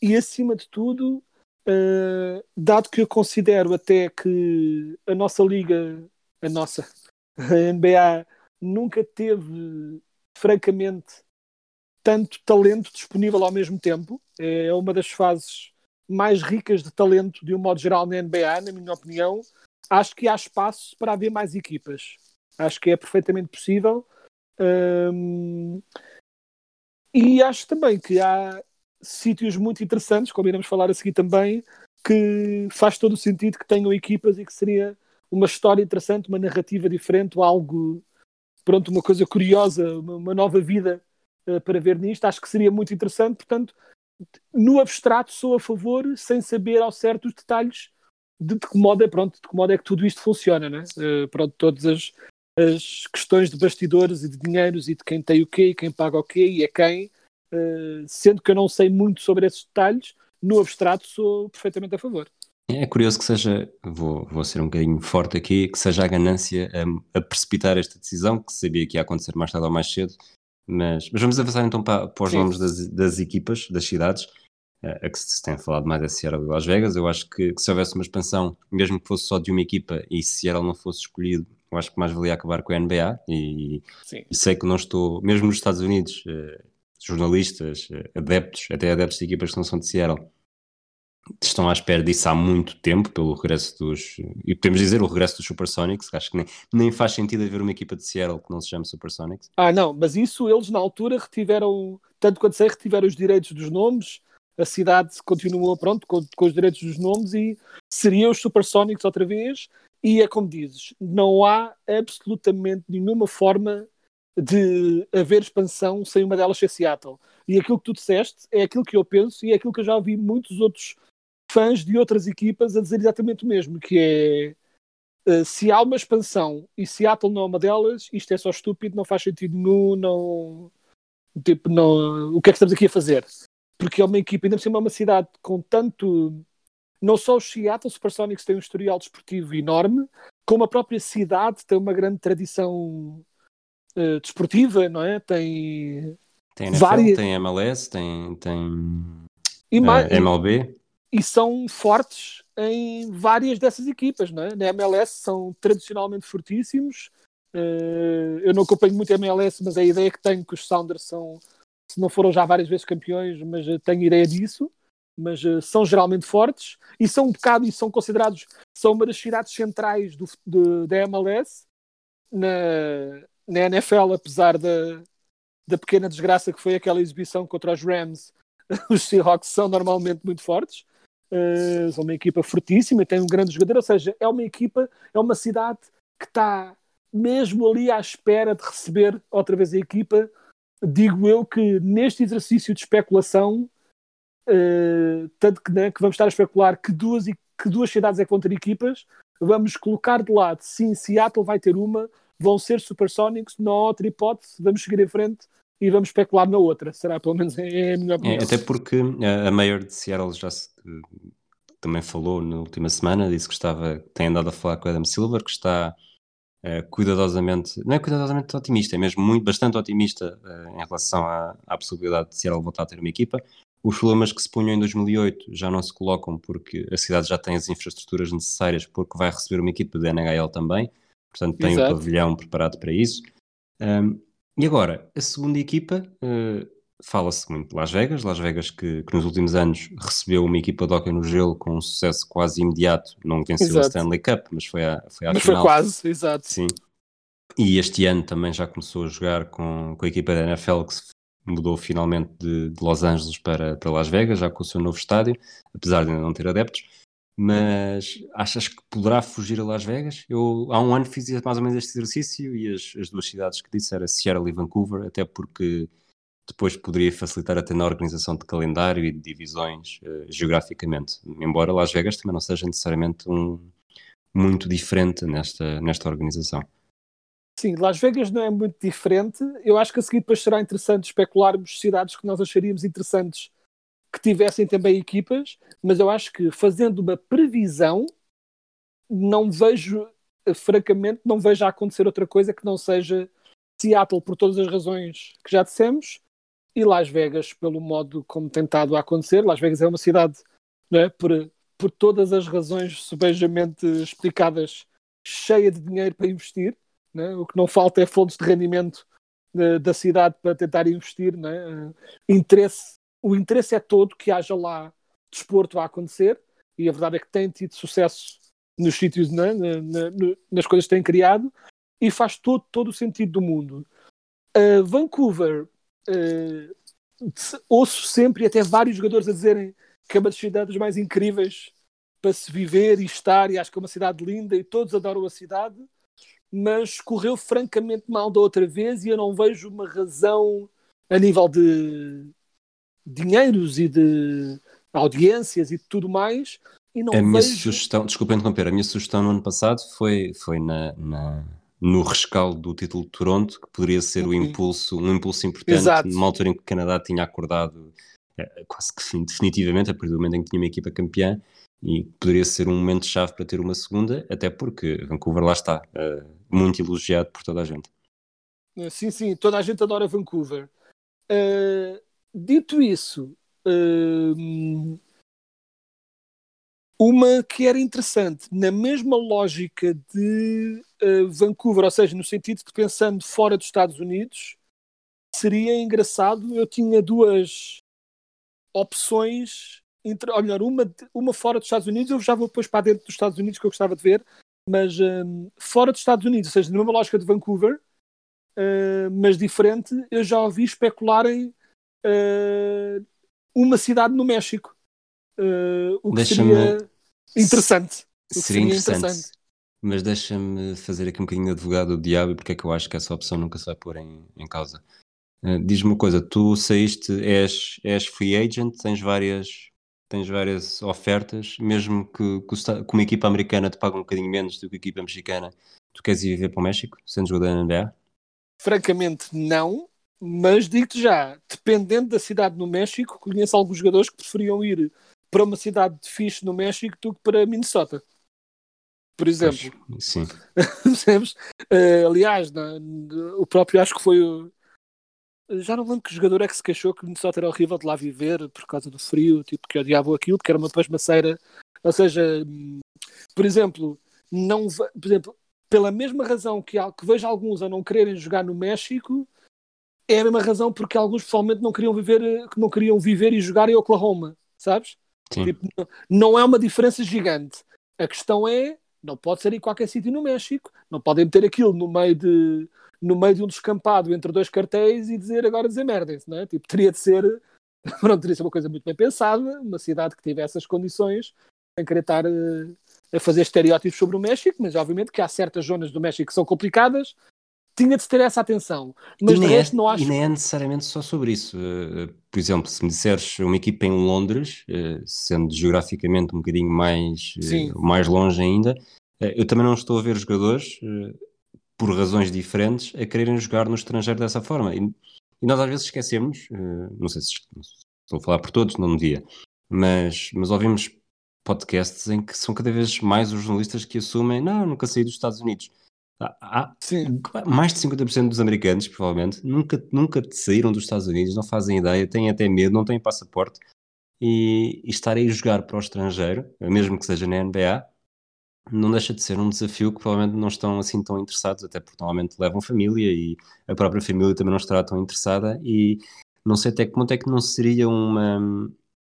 [0.00, 1.22] e acima de tudo,
[1.66, 6.02] eh, dado que eu considero até que a nossa liga,
[6.42, 6.86] a nossa,
[7.36, 8.26] a NBA,
[8.60, 10.00] nunca teve,
[10.36, 11.22] francamente,
[12.02, 14.20] tanto talento disponível ao mesmo tempo.
[14.38, 15.72] É uma das fases
[16.08, 19.40] mais ricas de talento, de um modo geral, na NBA, na minha opinião.
[19.90, 22.16] Acho que há espaço para haver mais equipas.
[22.58, 24.06] Acho que é perfeitamente possível.
[27.12, 28.62] E acho também que há
[29.00, 31.62] sítios muito interessantes, como iremos falar a seguir também,
[32.04, 34.96] que faz todo o sentido que tenham equipas e que seria
[35.30, 38.02] uma história interessante, uma narrativa diferente, algo,
[38.64, 41.02] pronto, uma coisa curiosa, uma, uma nova vida
[41.46, 42.24] uh, para ver nisto.
[42.24, 43.74] Acho que seria muito interessante, portanto,
[44.52, 47.90] no abstrato sou a favor, sem saber ao certo os detalhes
[48.40, 50.84] de, de que modo é, pronto, de que modo é que tudo isto funciona, né?
[50.96, 52.12] Uh, pronto, todas as,
[52.58, 55.90] as questões de bastidores e de dinheiros e de quem tem o quê e quem
[55.90, 57.10] paga o quê e é quem,
[57.52, 61.98] uh, sendo que eu não sei muito sobre esses detalhes, no abstrato sou perfeitamente a
[61.98, 62.28] favor.
[62.68, 66.68] É curioso que seja, vou, vou ser um bocadinho forte aqui, que seja a ganância
[66.74, 70.12] a, a, precipitar esta decisão, que sabia que ia acontecer mais tarde ou mais cedo,
[70.66, 72.38] mas, mas vamos avançar então para, para os Sim.
[72.38, 74.26] nomes das, das, equipas, das cidades,
[74.82, 76.96] a que se tem falado mais é Seattle e Las Vegas.
[76.96, 80.02] Eu acho que, que, se houvesse uma expansão, mesmo que fosse só de uma equipa
[80.10, 83.18] e se Seattle não fosse escolhido, eu acho que mais valia acabar com a NBA.
[83.28, 83.82] E,
[84.30, 86.64] e sei que não estou, mesmo nos Estados Unidos, eh,
[87.00, 90.28] jornalistas, eh, adeptos, até adeptos de equipas que não são de Seattle,
[91.42, 94.16] estão à espera disso há muito tempo, pelo regresso dos.
[94.44, 97.60] E podemos dizer o regresso dos Supersonics, que acho que nem, nem faz sentido haver
[97.60, 99.50] uma equipa de Seattle que não se chame Supersonics.
[99.56, 103.70] Ah, não, mas isso eles na altura retiveram, tanto quanto sei, retiveram os direitos dos
[103.70, 104.20] nomes.
[104.58, 107.58] A cidade continuou pronto com, com os direitos dos nomes e
[107.92, 109.68] seria os Supersonics outra vez.
[110.02, 113.86] E é como dizes, não há absolutamente nenhuma forma
[114.38, 117.18] de haver expansão sem uma delas ser Seattle.
[117.48, 119.84] E aquilo que tu disseste é aquilo que eu penso e é aquilo que eu
[119.84, 120.94] já ouvi muitos outros
[121.56, 123.98] fãs de outras equipas a dizer exatamente o mesmo, que
[125.26, 128.50] é uh, se há uma expansão e Seattle não é uma delas, isto é só
[128.50, 130.70] estúpido, não faz sentido nenhum, não,
[131.42, 133.24] tipo, não, o que é que estamos aqui a fazer?
[133.78, 136.44] Porque é uma equipa, ainda por cima é uma cidade com tanto,
[137.00, 140.06] não só os Seattle Supersonics têm um historial desportivo enorme,
[140.44, 143.24] como a própria cidade tem uma grande tradição
[143.96, 145.20] uh, desportiva, não é?
[145.20, 146.18] Tem,
[146.54, 147.16] tem NFL, várias...
[147.16, 149.26] tem MLS, tem, tem
[149.72, 150.76] e mais, uh, MLB
[151.16, 154.54] e são fortes em várias dessas equipas, não é?
[154.54, 157.10] Na MLS são tradicionalmente fortíssimos.
[157.54, 161.02] Uh, eu não acompanho muito a MLS, mas a ideia que tenho que os Sounders
[161.04, 161.40] são,
[161.90, 164.70] se não foram já várias vezes campeões, mas tenho ideia disso.
[165.18, 169.16] Mas uh, são geralmente fortes e são um bocado e são considerados, são uma das
[169.16, 171.64] cidades centrais do, do, da MLS
[172.30, 172.48] na,
[173.48, 175.00] na NFL, apesar da,
[175.66, 178.34] da pequena desgraça que foi aquela exibição contra os Rams.
[178.90, 180.84] Os Seahawks são normalmente muito fortes.
[181.30, 185.18] Uh, são uma equipa fortíssima, tem um grande jogador, ou seja, é uma equipa, é
[185.18, 185.78] uma cidade
[186.18, 186.76] que está
[187.12, 190.30] mesmo ali à espera de receber outra vez a equipa.
[190.82, 193.68] Digo eu que neste exercício de especulação,
[194.48, 198.24] uh, tanto que, né, que vamos estar a especular que duas, que duas cidades é
[198.24, 199.06] ter equipas,
[199.40, 202.08] vamos colocar de lado, sim, Seattle vai ter uma,
[202.38, 205.48] vão ser Supersonics, não há outra hipótese, vamos seguir em frente
[205.80, 206.92] e vamos especular na outra.
[206.92, 208.38] Será, pelo menos, é a minha opinião.
[208.40, 209.00] É, até porque
[209.46, 210.70] a, Mayor de Seattle já se,
[211.80, 215.42] também falou na última semana, disse que estava, tem andado a falar com Adam Silver,
[215.44, 215.94] que está
[216.64, 221.56] uh, cuidadosamente, não é cuidadosamente otimista, é mesmo muito, bastante otimista uh, em relação à,
[221.66, 223.42] à, possibilidade de Seattle voltar a ter uma equipa.
[223.82, 227.38] Os problemas que se punham em 2008 já não se colocam porque a cidade já
[227.38, 230.90] tem as infraestruturas necessárias porque vai receber uma equipa da NHL também,
[231.30, 231.94] portanto tem Exato.
[231.94, 233.22] o pavilhão preparado para isso.
[233.80, 234.18] Um,
[234.58, 236.66] e agora, a segunda equipa, uh,
[237.02, 240.86] fala-se muito de Las Vegas, Las Vegas que, que, nos últimos anos recebeu uma equipa
[240.86, 243.86] de hockey no gelo com um sucesso quase imediato, não venceu exato.
[243.86, 245.62] a Stanley Cup, mas foi à, foi à mas final.
[245.62, 246.46] foi quase, exato.
[246.46, 246.66] Sim.
[247.58, 250.94] E este ano também já começou a jogar com, com a equipa da NFL, que
[250.94, 251.02] se
[251.46, 254.98] mudou finalmente de, de Los Angeles para, para Las Vegas, já com o seu novo
[254.98, 255.36] estádio,
[255.74, 256.84] apesar de ainda não ter adeptos.
[257.38, 260.24] Mas achas que poderá fugir a Las Vegas?
[260.26, 263.60] Eu há um ano fiz mais ou menos este exercício e as, as duas cidades
[263.60, 265.86] que disse era Seattle e Vancouver, até porque
[266.48, 271.18] depois poderia facilitar até na organização de calendário e de divisões uh, geograficamente.
[271.26, 273.60] Embora Las Vegas também não seja necessariamente um
[274.32, 276.62] muito diferente nesta, nesta organização.
[277.58, 279.42] Sim, Las Vegas não é muito diferente.
[279.64, 283.50] Eu acho que a seguir depois será interessante especularmos cidades que nós acharíamos interessantes
[284.12, 288.06] que tivessem também equipas, mas eu acho que fazendo uma previsão,
[289.08, 290.08] não vejo,
[290.54, 293.30] francamente, não vejo a acontecer outra coisa que não seja
[293.80, 296.20] Seattle por todas as razões que já dissemos
[296.74, 299.44] e Las Vegas pelo modo como tem estado a acontecer.
[299.44, 300.42] Las Vegas é uma cidade,
[300.90, 301.30] não é, por,
[301.78, 304.86] por todas as razões subejamente explicadas,
[305.26, 306.76] cheia de dinheiro para investir.
[307.14, 307.34] É?
[307.34, 309.06] O que não falta é fontes de rendimento
[309.54, 311.34] de, da cidade para tentar investir.
[311.34, 311.92] É?
[312.28, 314.92] Interesse o interesse é todo que haja lá
[315.36, 316.40] desporto a acontecer
[316.78, 318.38] e a verdade é que tem tido sucesso
[318.78, 321.52] nos sítios, né, na, na, nas coisas que tem criado
[322.00, 323.86] e faz todo, todo o sentido do mundo.
[324.56, 325.64] Uh, Vancouver,
[326.08, 326.76] uh,
[327.68, 329.74] ouço sempre e até vários jogadores a dizerem
[330.08, 331.72] que é uma das cidades mais incríveis
[332.20, 335.24] para se viver e estar, e acho que é uma cidade linda e todos adoram
[335.24, 335.76] a cidade,
[336.52, 340.68] mas correu francamente mal da outra vez e eu não vejo uma razão
[341.08, 342.26] a nível de
[343.04, 344.60] dinheiros e de
[344.92, 346.58] audiências e tudo mais.
[346.94, 347.56] E não a minha vejo...
[347.56, 351.44] sugestão, desculpa interromper, a minha sugestão no ano passado foi, foi na, na
[351.80, 356.08] no rescaldo do título de Toronto, que poderia ser o impulso, um impulso importante, Exato.
[356.08, 357.92] numa altura em que o Canadá tinha acordado
[358.38, 361.40] é, quase que definitivamente, a partir do momento em que tinha uma equipa campeã,
[361.82, 366.24] e poderia ser um momento-chave para ter uma segunda, até porque Vancouver lá está, é,
[366.50, 367.90] muito elogiado por toda a gente.
[368.90, 370.68] Sim, sim, toda a gente adora Vancouver.
[371.30, 372.00] Uh,
[372.38, 373.34] Dito isso,
[376.98, 382.72] uma que era interessante, na mesma lógica de uh, Vancouver, ou seja, no sentido de
[382.72, 384.56] pensando fora dos Estados Unidos,
[385.34, 386.56] seria engraçado.
[386.56, 387.80] Eu tinha duas
[388.72, 392.84] opções, entre, ou melhor, uma, uma fora dos Estados Unidos, eu já vou depois para
[392.84, 394.24] dentro dos Estados Unidos que eu gostava de ver,
[394.68, 397.80] mas um, fora dos Estados Unidos, ou seja, na mesma lógica de Vancouver,
[398.58, 401.54] uh, mas diferente, eu já ouvi especularem
[402.04, 403.06] uh,
[403.56, 404.76] uma cidade no México.
[405.38, 406.76] Uh, o que seria
[407.34, 408.06] interessante.
[408.30, 408.98] Seria, seria interessante.
[408.98, 409.32] interessante.
[409.80, 412.88] Mas deixa-me fazer aqui um bocadinho de advogado do diabo, porque é que eu acho
[412.88, 414.82] que essa opção nunca se vai pôr em, em causa.
[415.42, 419.70] Uh, Diz-me uma coisa, tu saíste, és, és free agent, tens várias,
[420.08, 424.60] tens várias ofertas, mesmo que, que, que uma equipa americana te pague um bocadinho menos
[424.60, 425.50] do que a equipa mexicana,
[425.94, 427.94] tu queres ir viver para o México, sendo jogador da NBA?
[428.60, 429.88] Francamente, não.
[430.20, 434.90] Mas digo-te já, dependendo da cidade no México, conheço alguns jogadores que preferiam ir
[435.30, 438.02] para uma cidade de fixe no México do que para Minnesota.
[439.16, 439.58] Por exemplo.
[439.98, 440.24] Sim.
[441.72, 442.78] uh, aliás, na,
[443.38, 444.52] o próprio acho que foi o.
[445.48, 447.94] Já não lembro que jogador é que se queixou que Minnesota era horrível de lá
[447.94, 451.38] viver por causa do frio, tipo, que odiava aquilo, porque era uma pasmaceira.
[451.82, 452.44] Ou seja,
[453.34, 453.98] por exemplo,
[454.30, 455.36] não, por exemplo,
[455.68, 459.26] pela mesma razão que, que vejo alguns a não quererem jogar no México,
[460.08, 462.20] é a mesma razão porque alguns pessoalmente não queriam viver,
[462.56, 464.96] não queriam viver e jogar em Oklahoma, sabes?
[465.30, 465.66] Tipo,
[466.08, 467.64] não é uma diferença gigante.
[467.98, 471.72] A questão é, não pode ser em qualquer sítio no México, não podem meter aquilo
[471.72, 472.68] no meio de
[473.00, 476.46] no meio de um descampado entre dois cartéis e dizer agora dizer merda, não é?
[476.46, 477.42] Tipo, teria de ser,
[478.00, 481.34] pronto, teria de ser uma coisa muito bem pensada, uma cidade que tivesse as condições
[481.78, 482.76] em querer estar uh,
[483.12, 486.34] a fazer estereótipos sobre o México, mas obviamente que há certas zonas do México que
[486.34, 487.14] são complicadas,
[487.76, 488.94] tinha de se ter essa atenção.
[489.20, 490.02] Mas de resto é, não acho.
[490.02, 491.56] E nem é necessariamente só sobre isso.
[491.56, 496.70] Uh, por exemplo, se me disseres uma equipa em Londres, uh, sendo geograficamente um bocadinho
[496.70, 498.74] mais, uh, mais longe ainda,
[499.20, 500.78] eu também não estou a ver jogadores,
[501.78, 504.74] por razões diferentes, a quererem jogar no estrangeiro dessa forma.
[504.74, 507.28] E, e nós às vezes esquecemos, não sei se
[508.04, 509.24] estou a falar por todos, não me dia,
[509.70, 510.90] mas, mas ouvimos
[511.42, 515.14] podcasts em que são cada vez mais os jornalistas que assumem, não, nunca saí dos
[515.14, 515.70] Estados Unidos
[516.18, 516.74] Há,
[517.46, 522.06] mais de 50% dos americanos, provavelmente, nunca, nunca saíram dos Estados Unidos, não fazem ideia,
[522.08, 523.60] têm até medo, não têm passaporte.
[524.20, 527.86] E, e estar aí a jogar para o estrangeiro, mesmo que seja na NBA,
[528.72, 531.96] não deixa de ser um desafio que provavelmente não estão assim tão interessados, até porque
[532.00, 533.36] normalmente levam família e
[533.68, 535.60] a própria família também não estará tão interessada.
[535.62, 535.98] E
[536.44, 538.38] não sei até que ponto é que não seria uma,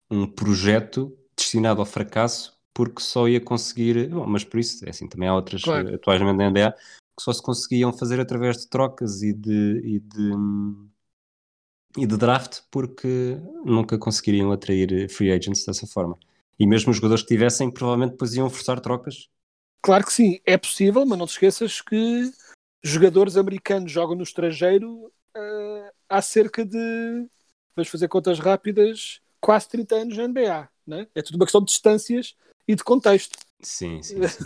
[0.10, 5.07] um projeto destinado ao fracasso porque só ia conseguir, bom, mas por isso, é assim,
[5.07, 5.95] também há outras claro.
[5.95, 10.31] atualmente na NBA que só se conseguiam fazer através de trocas e de, e de
[11.97, 13.35] e de draft porque
[13.65, 16.19] nunca conseguiriam atrair free agents dessa forma.
[16.59, 19.27] E mesmo os jogadores que tivessem, provavelmente depois iam forçar trocas.
[19.81, 22.31] Claro que sim, é possível, mas não te esqueças que
[22.83, 27.27] jogadores americanos jogam no estrangeiro uh, há cerca de,
[27.75, 30.69] vamos fazer contas rápidas, quase 30 anos na NBA.
[30.85, 31.07] Né?
[31.15, 32.35] É tudo uma questão de distâncias
[32.67, 33.38] e de contexto.
[33.62, 34.21] Sim, sim.
[34.27, 34.45] sim.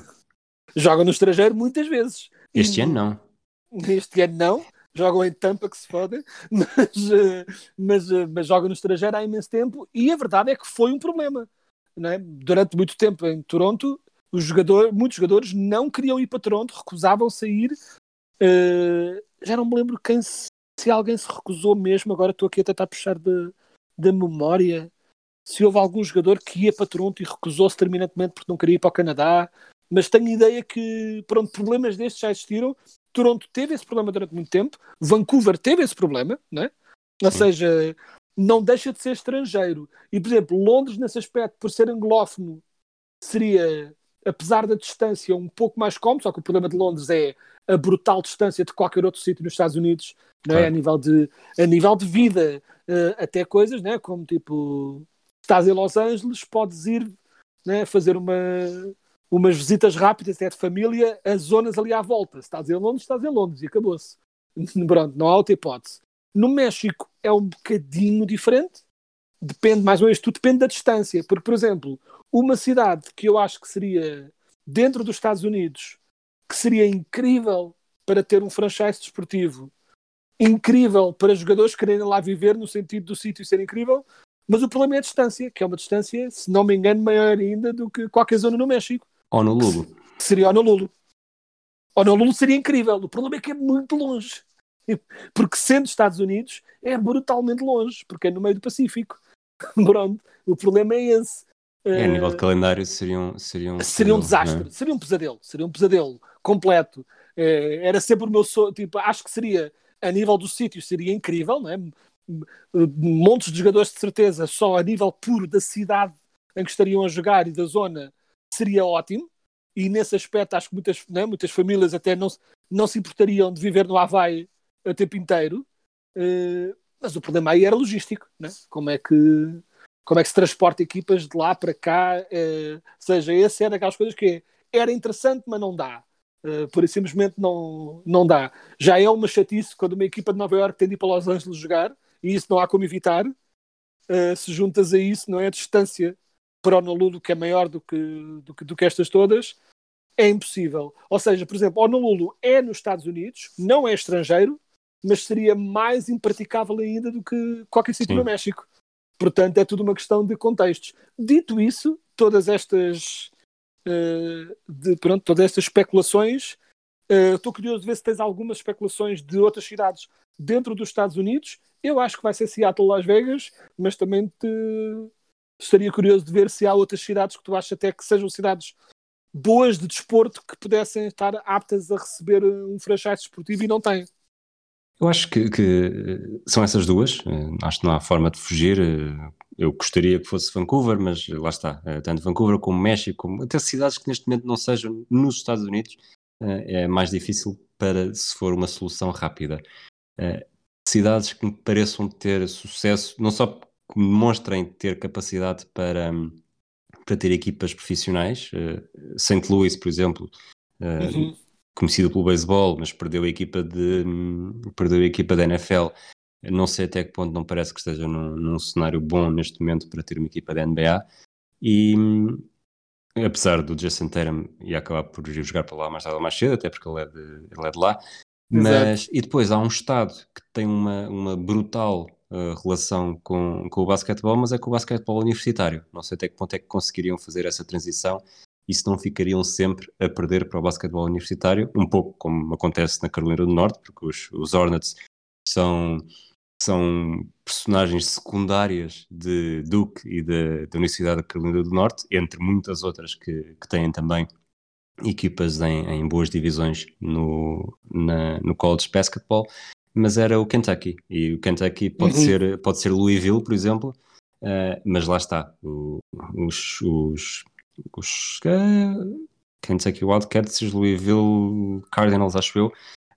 [0.75, 2.29] jogam no estrangeiro muitas vezes.
[2.53, 3.19] Este e, ano não.
[3.87, 4.65] Este ano não.
[4.93, 7.45] Jogam em Tampa que se fodem, mas, eh,
[7.77, 10.91] mas, eh, mas jogam no estrangeiro há imenso tempo e a verdade é que foi
[10.91, 11.47] um problema.
[11.95, 12.17] Né?
[12.19, 13.99] Durante muito tempo em Toronto,
[14.31, 17.71] os jogadores, muitos jogadores não queriam ir para Toronto, recusavam sair.
[18.41, 20.47] Uh, já não me lembro quem se,
[20.79, 22.11] se, alguém se recusou mesmo.
[22.11, 24.91] Agora estou aqui a tentar puxar da memória
[25.51, 28.79] se houve algum jogador que ia para Toronto e recusou-se terminantemente porque não queria ir
[28.79, 29.49] para o Canadá.
[29.89, 32.75] Mas tenho ideia que pronto, problemas destes já existiram.
[33.11, 34.77] Toronto teve esse problema durante muito tempo.
[34.99, 36.71] Vancouver teve esse problema, né?
[37.23, 37.95] ou seja,
[38.35, 39.89] não deixa de ser estrangeiro.
[40.11, 42.61] E, por exemplo, Londres, nesse aspecto, por ser anglófono,
[43.23, 43.93] seria
[44.25, 47.35] apesar da distância, um pouco mais cómodo, só que o problema de Londres é
[47.67, 50.15] a brutal distância de qualquer outro sítio nos Estados Unidos,
[50.47, 50.67] não é?
[50.67, 53.97] A nível de, a nível de vida, uh, até coisas, né?
[53.97, 55.05] como tipo,
[55.41, 57.11] estás em Los Angeles, podes ir
[57.65, 58.33] né, fazer uma,
[59.29, 62.41] umas visitas rápidas até de família a zonas ali à volta.
[62.41, 64.17] Se estás em Londres, estás em Londres e acabou-se.
[64.87, 66.01] Pronto, não há outra hipótese.
[66.33, 68.83] No México é um bocadinho diferente,
[69.41, 71.99] depende mais ou menos, tudo depende da distância, porque, por exemplo,
[72.31, 74.31] uma cidade que eu acho que seria
[74.65, 75.97] dentro dos Estados Unidos,
[76.47, 77.75] que seria incrível
[78.05, 79.71] para ter um franchise desportivo,
[80.39, 84.05] incrível para jogadores quererem lá viver no sentido do sítio ser incrível,
[84.51, 87.37] mas o problema é a distância, que é uma distância, se não me engano, maior
[87.37, 89.07] ainda do que qualquer zona no México.
[89.31, 89.85] Honolulu.
[90.17, 90.89] Que seria Honolulu.
[91.95, 92.95] Honolulu seria incrível.
[92.95, 94.43] O problema é que é muito longe.
[95.33, 99.17] Porque sendo Estados Unidos, é brutalmente longe, porque é no meio do Pacífico.
[99.73, 101.45] Pronto, o problema é esse.
[101.85, 104.69] É, a nível de eh, calendário seria um, seria um, seria um desastre, é?
[104.69, 107.05] seria um pesadelo, seria um pesadelo completo.
[107.37, 111.13] É, era sempre o meu sonho, tipo, acho que seria, a nível do sítio, seria
[111.13, 111.77] incrível, não é?
[112.73, 116.13] Montes de jogadores de certeza, só a nível puro da cidade
[116.55, 118.13] em que estariam a jogar e da zona,
[118.53, 119.29] seria ótimo.
[119.75, 122.27] E nesse aspecto, acho que muitas, né, muitas famílias até não,
[122.69, 124.49] não se importariam de viver no Havaí
[124.85, 125.65] o tempo inteiro.
[126.17, 128.49] Uh, mas o problema aí era logístico, né?
[128.69, 129.15] como é que
[130.03, 133.95] como é que se transporta equipas de lá para cá, uh, seja, esse era aquelas
[133.95, 136.03] coisas que era interessante, mas não dá.
[136.43, 138.51] Uh, por simplesmente não, não dá.
[138.79, 141.27] Já é uma chatice quando uma equipa de Nova York tem de ir para Los
[141.27, 143.25] Angeles jogar, e isso não há como evitar.
[143.25, 145.47] Uh, se juntas a isso, não é?
[145.47, 146.17] A distância
[146.61, 147.97] para o Honolulu, que é maior do que,
[148.43, 149.55] do que, do que estas todas,
[150.17, 150.93] é impossível.
[151.09, 154.59] Ou seja, por exemplo, Honolulu é nos Estados Unidos, não é estrangeiro,
[155.03, 158.67] mas seria mais impraticável ainda do que qualquer sítio no México.
[159.17, 160.93] Portanto, é tudo uma questão de contextos.
[161.17, 163.31] Dito isso, todas estas,
[163.87, 166.57] uh, de, pronto, todas estas especulações,
[167.35, 171.59] estou curioso de ver se tens algumas especulações de outras cidades dentro dos Estados Unidos.
[171.83, 174.47] Eu acho que vai ser Seattle, Las Vegas, mas também te...
[175.59, 178.75] estaria curioso de ver se há outras cidades que tu achas até que sejam cidades
[179.33, 184.05] boas de desporto que pudessem estar aptas a receber um franchise esportivo e não têm.
[184.99, 187.19] Eu acho que, que, são essas duas.
[187.25, 188.79] Eh, acho que não há forma de fugir.
[188.79, 191.81] Eh, eu gostaria que fosse Vancouver, mas lá está.
[191.85, 195.63] Eh, tanto Vancouver como México, como até cidades que neste momento não sejam nos Estados
[195.63, 195.97] Unidos,
[196.41, 199.61] é mais difícil para se for uma solução rápida.
[200.87, 206.11] Cidades que me pareçam ter sucesso, não só que demonstrem ter capacidade para,
[207.05, 208.51] para ter equipas profissionais.
[209.17, 209.49] St.
[209.49, 210.29] Louis, por exemplo,
[210.79, 211.35] uhum
[211.73, 214.03] conhecido pelo beisebol, mas perdeu a equipa de
[214.75, 215.87] perdeu a equipa da NFL.
[216.43, 219.87] Não sei até que ponto não parece que esteja num, num cenário bom neste momento
[219.89, 221.05] para ter uma equipa da NBA.
[221.61, 221.95] E
[223.15, 226.53] apesar do Jason Tatum ia acabar por jogar para lá mais tarde ou mais cedo,
[226.53, 227.99] até porque ele é de, ele é de lá.
[228.49, 233.81] Mas, e depois há um Estado que tem uma, uma brutal uh, relação com, com
[233.81, 235.85] o basquetebol, mas é com o basquetebol universitário.
[235.93, 238.21] Não sei até que ponto é que conseguiriam fazer essa transição
[238.67, 243.01] e se não ficariam sempre a perder para o basquetebol universitário, um pouco como acontece
[243.01, 244.95] na Carolina do Norte, porque os, os Hornets
[245.47, 245.97] são,
[246.61, 252.83] são personagens secundárias de Duke e da, da Universidade da Carolina do Norte, entre muitas
[252.83, 254.27] outras que, que têm também
[255.03, 259.47] equipas em, em boas divisões no, na, no college basketball,
[259.93, 262.25] mas era o Kentucky, e o Kentucky pode, uhum.
[262.25, 263.93] ser, pode ser Louisville, por exemplo,
[264.43, 265.99] uh, mas lá está, o,
[266.35, 267.43] os, os
[267.95, 269.27] os uh,
[269.61, 272.73] Kentucky Wildcats, Louisville Cardinals, acho eu,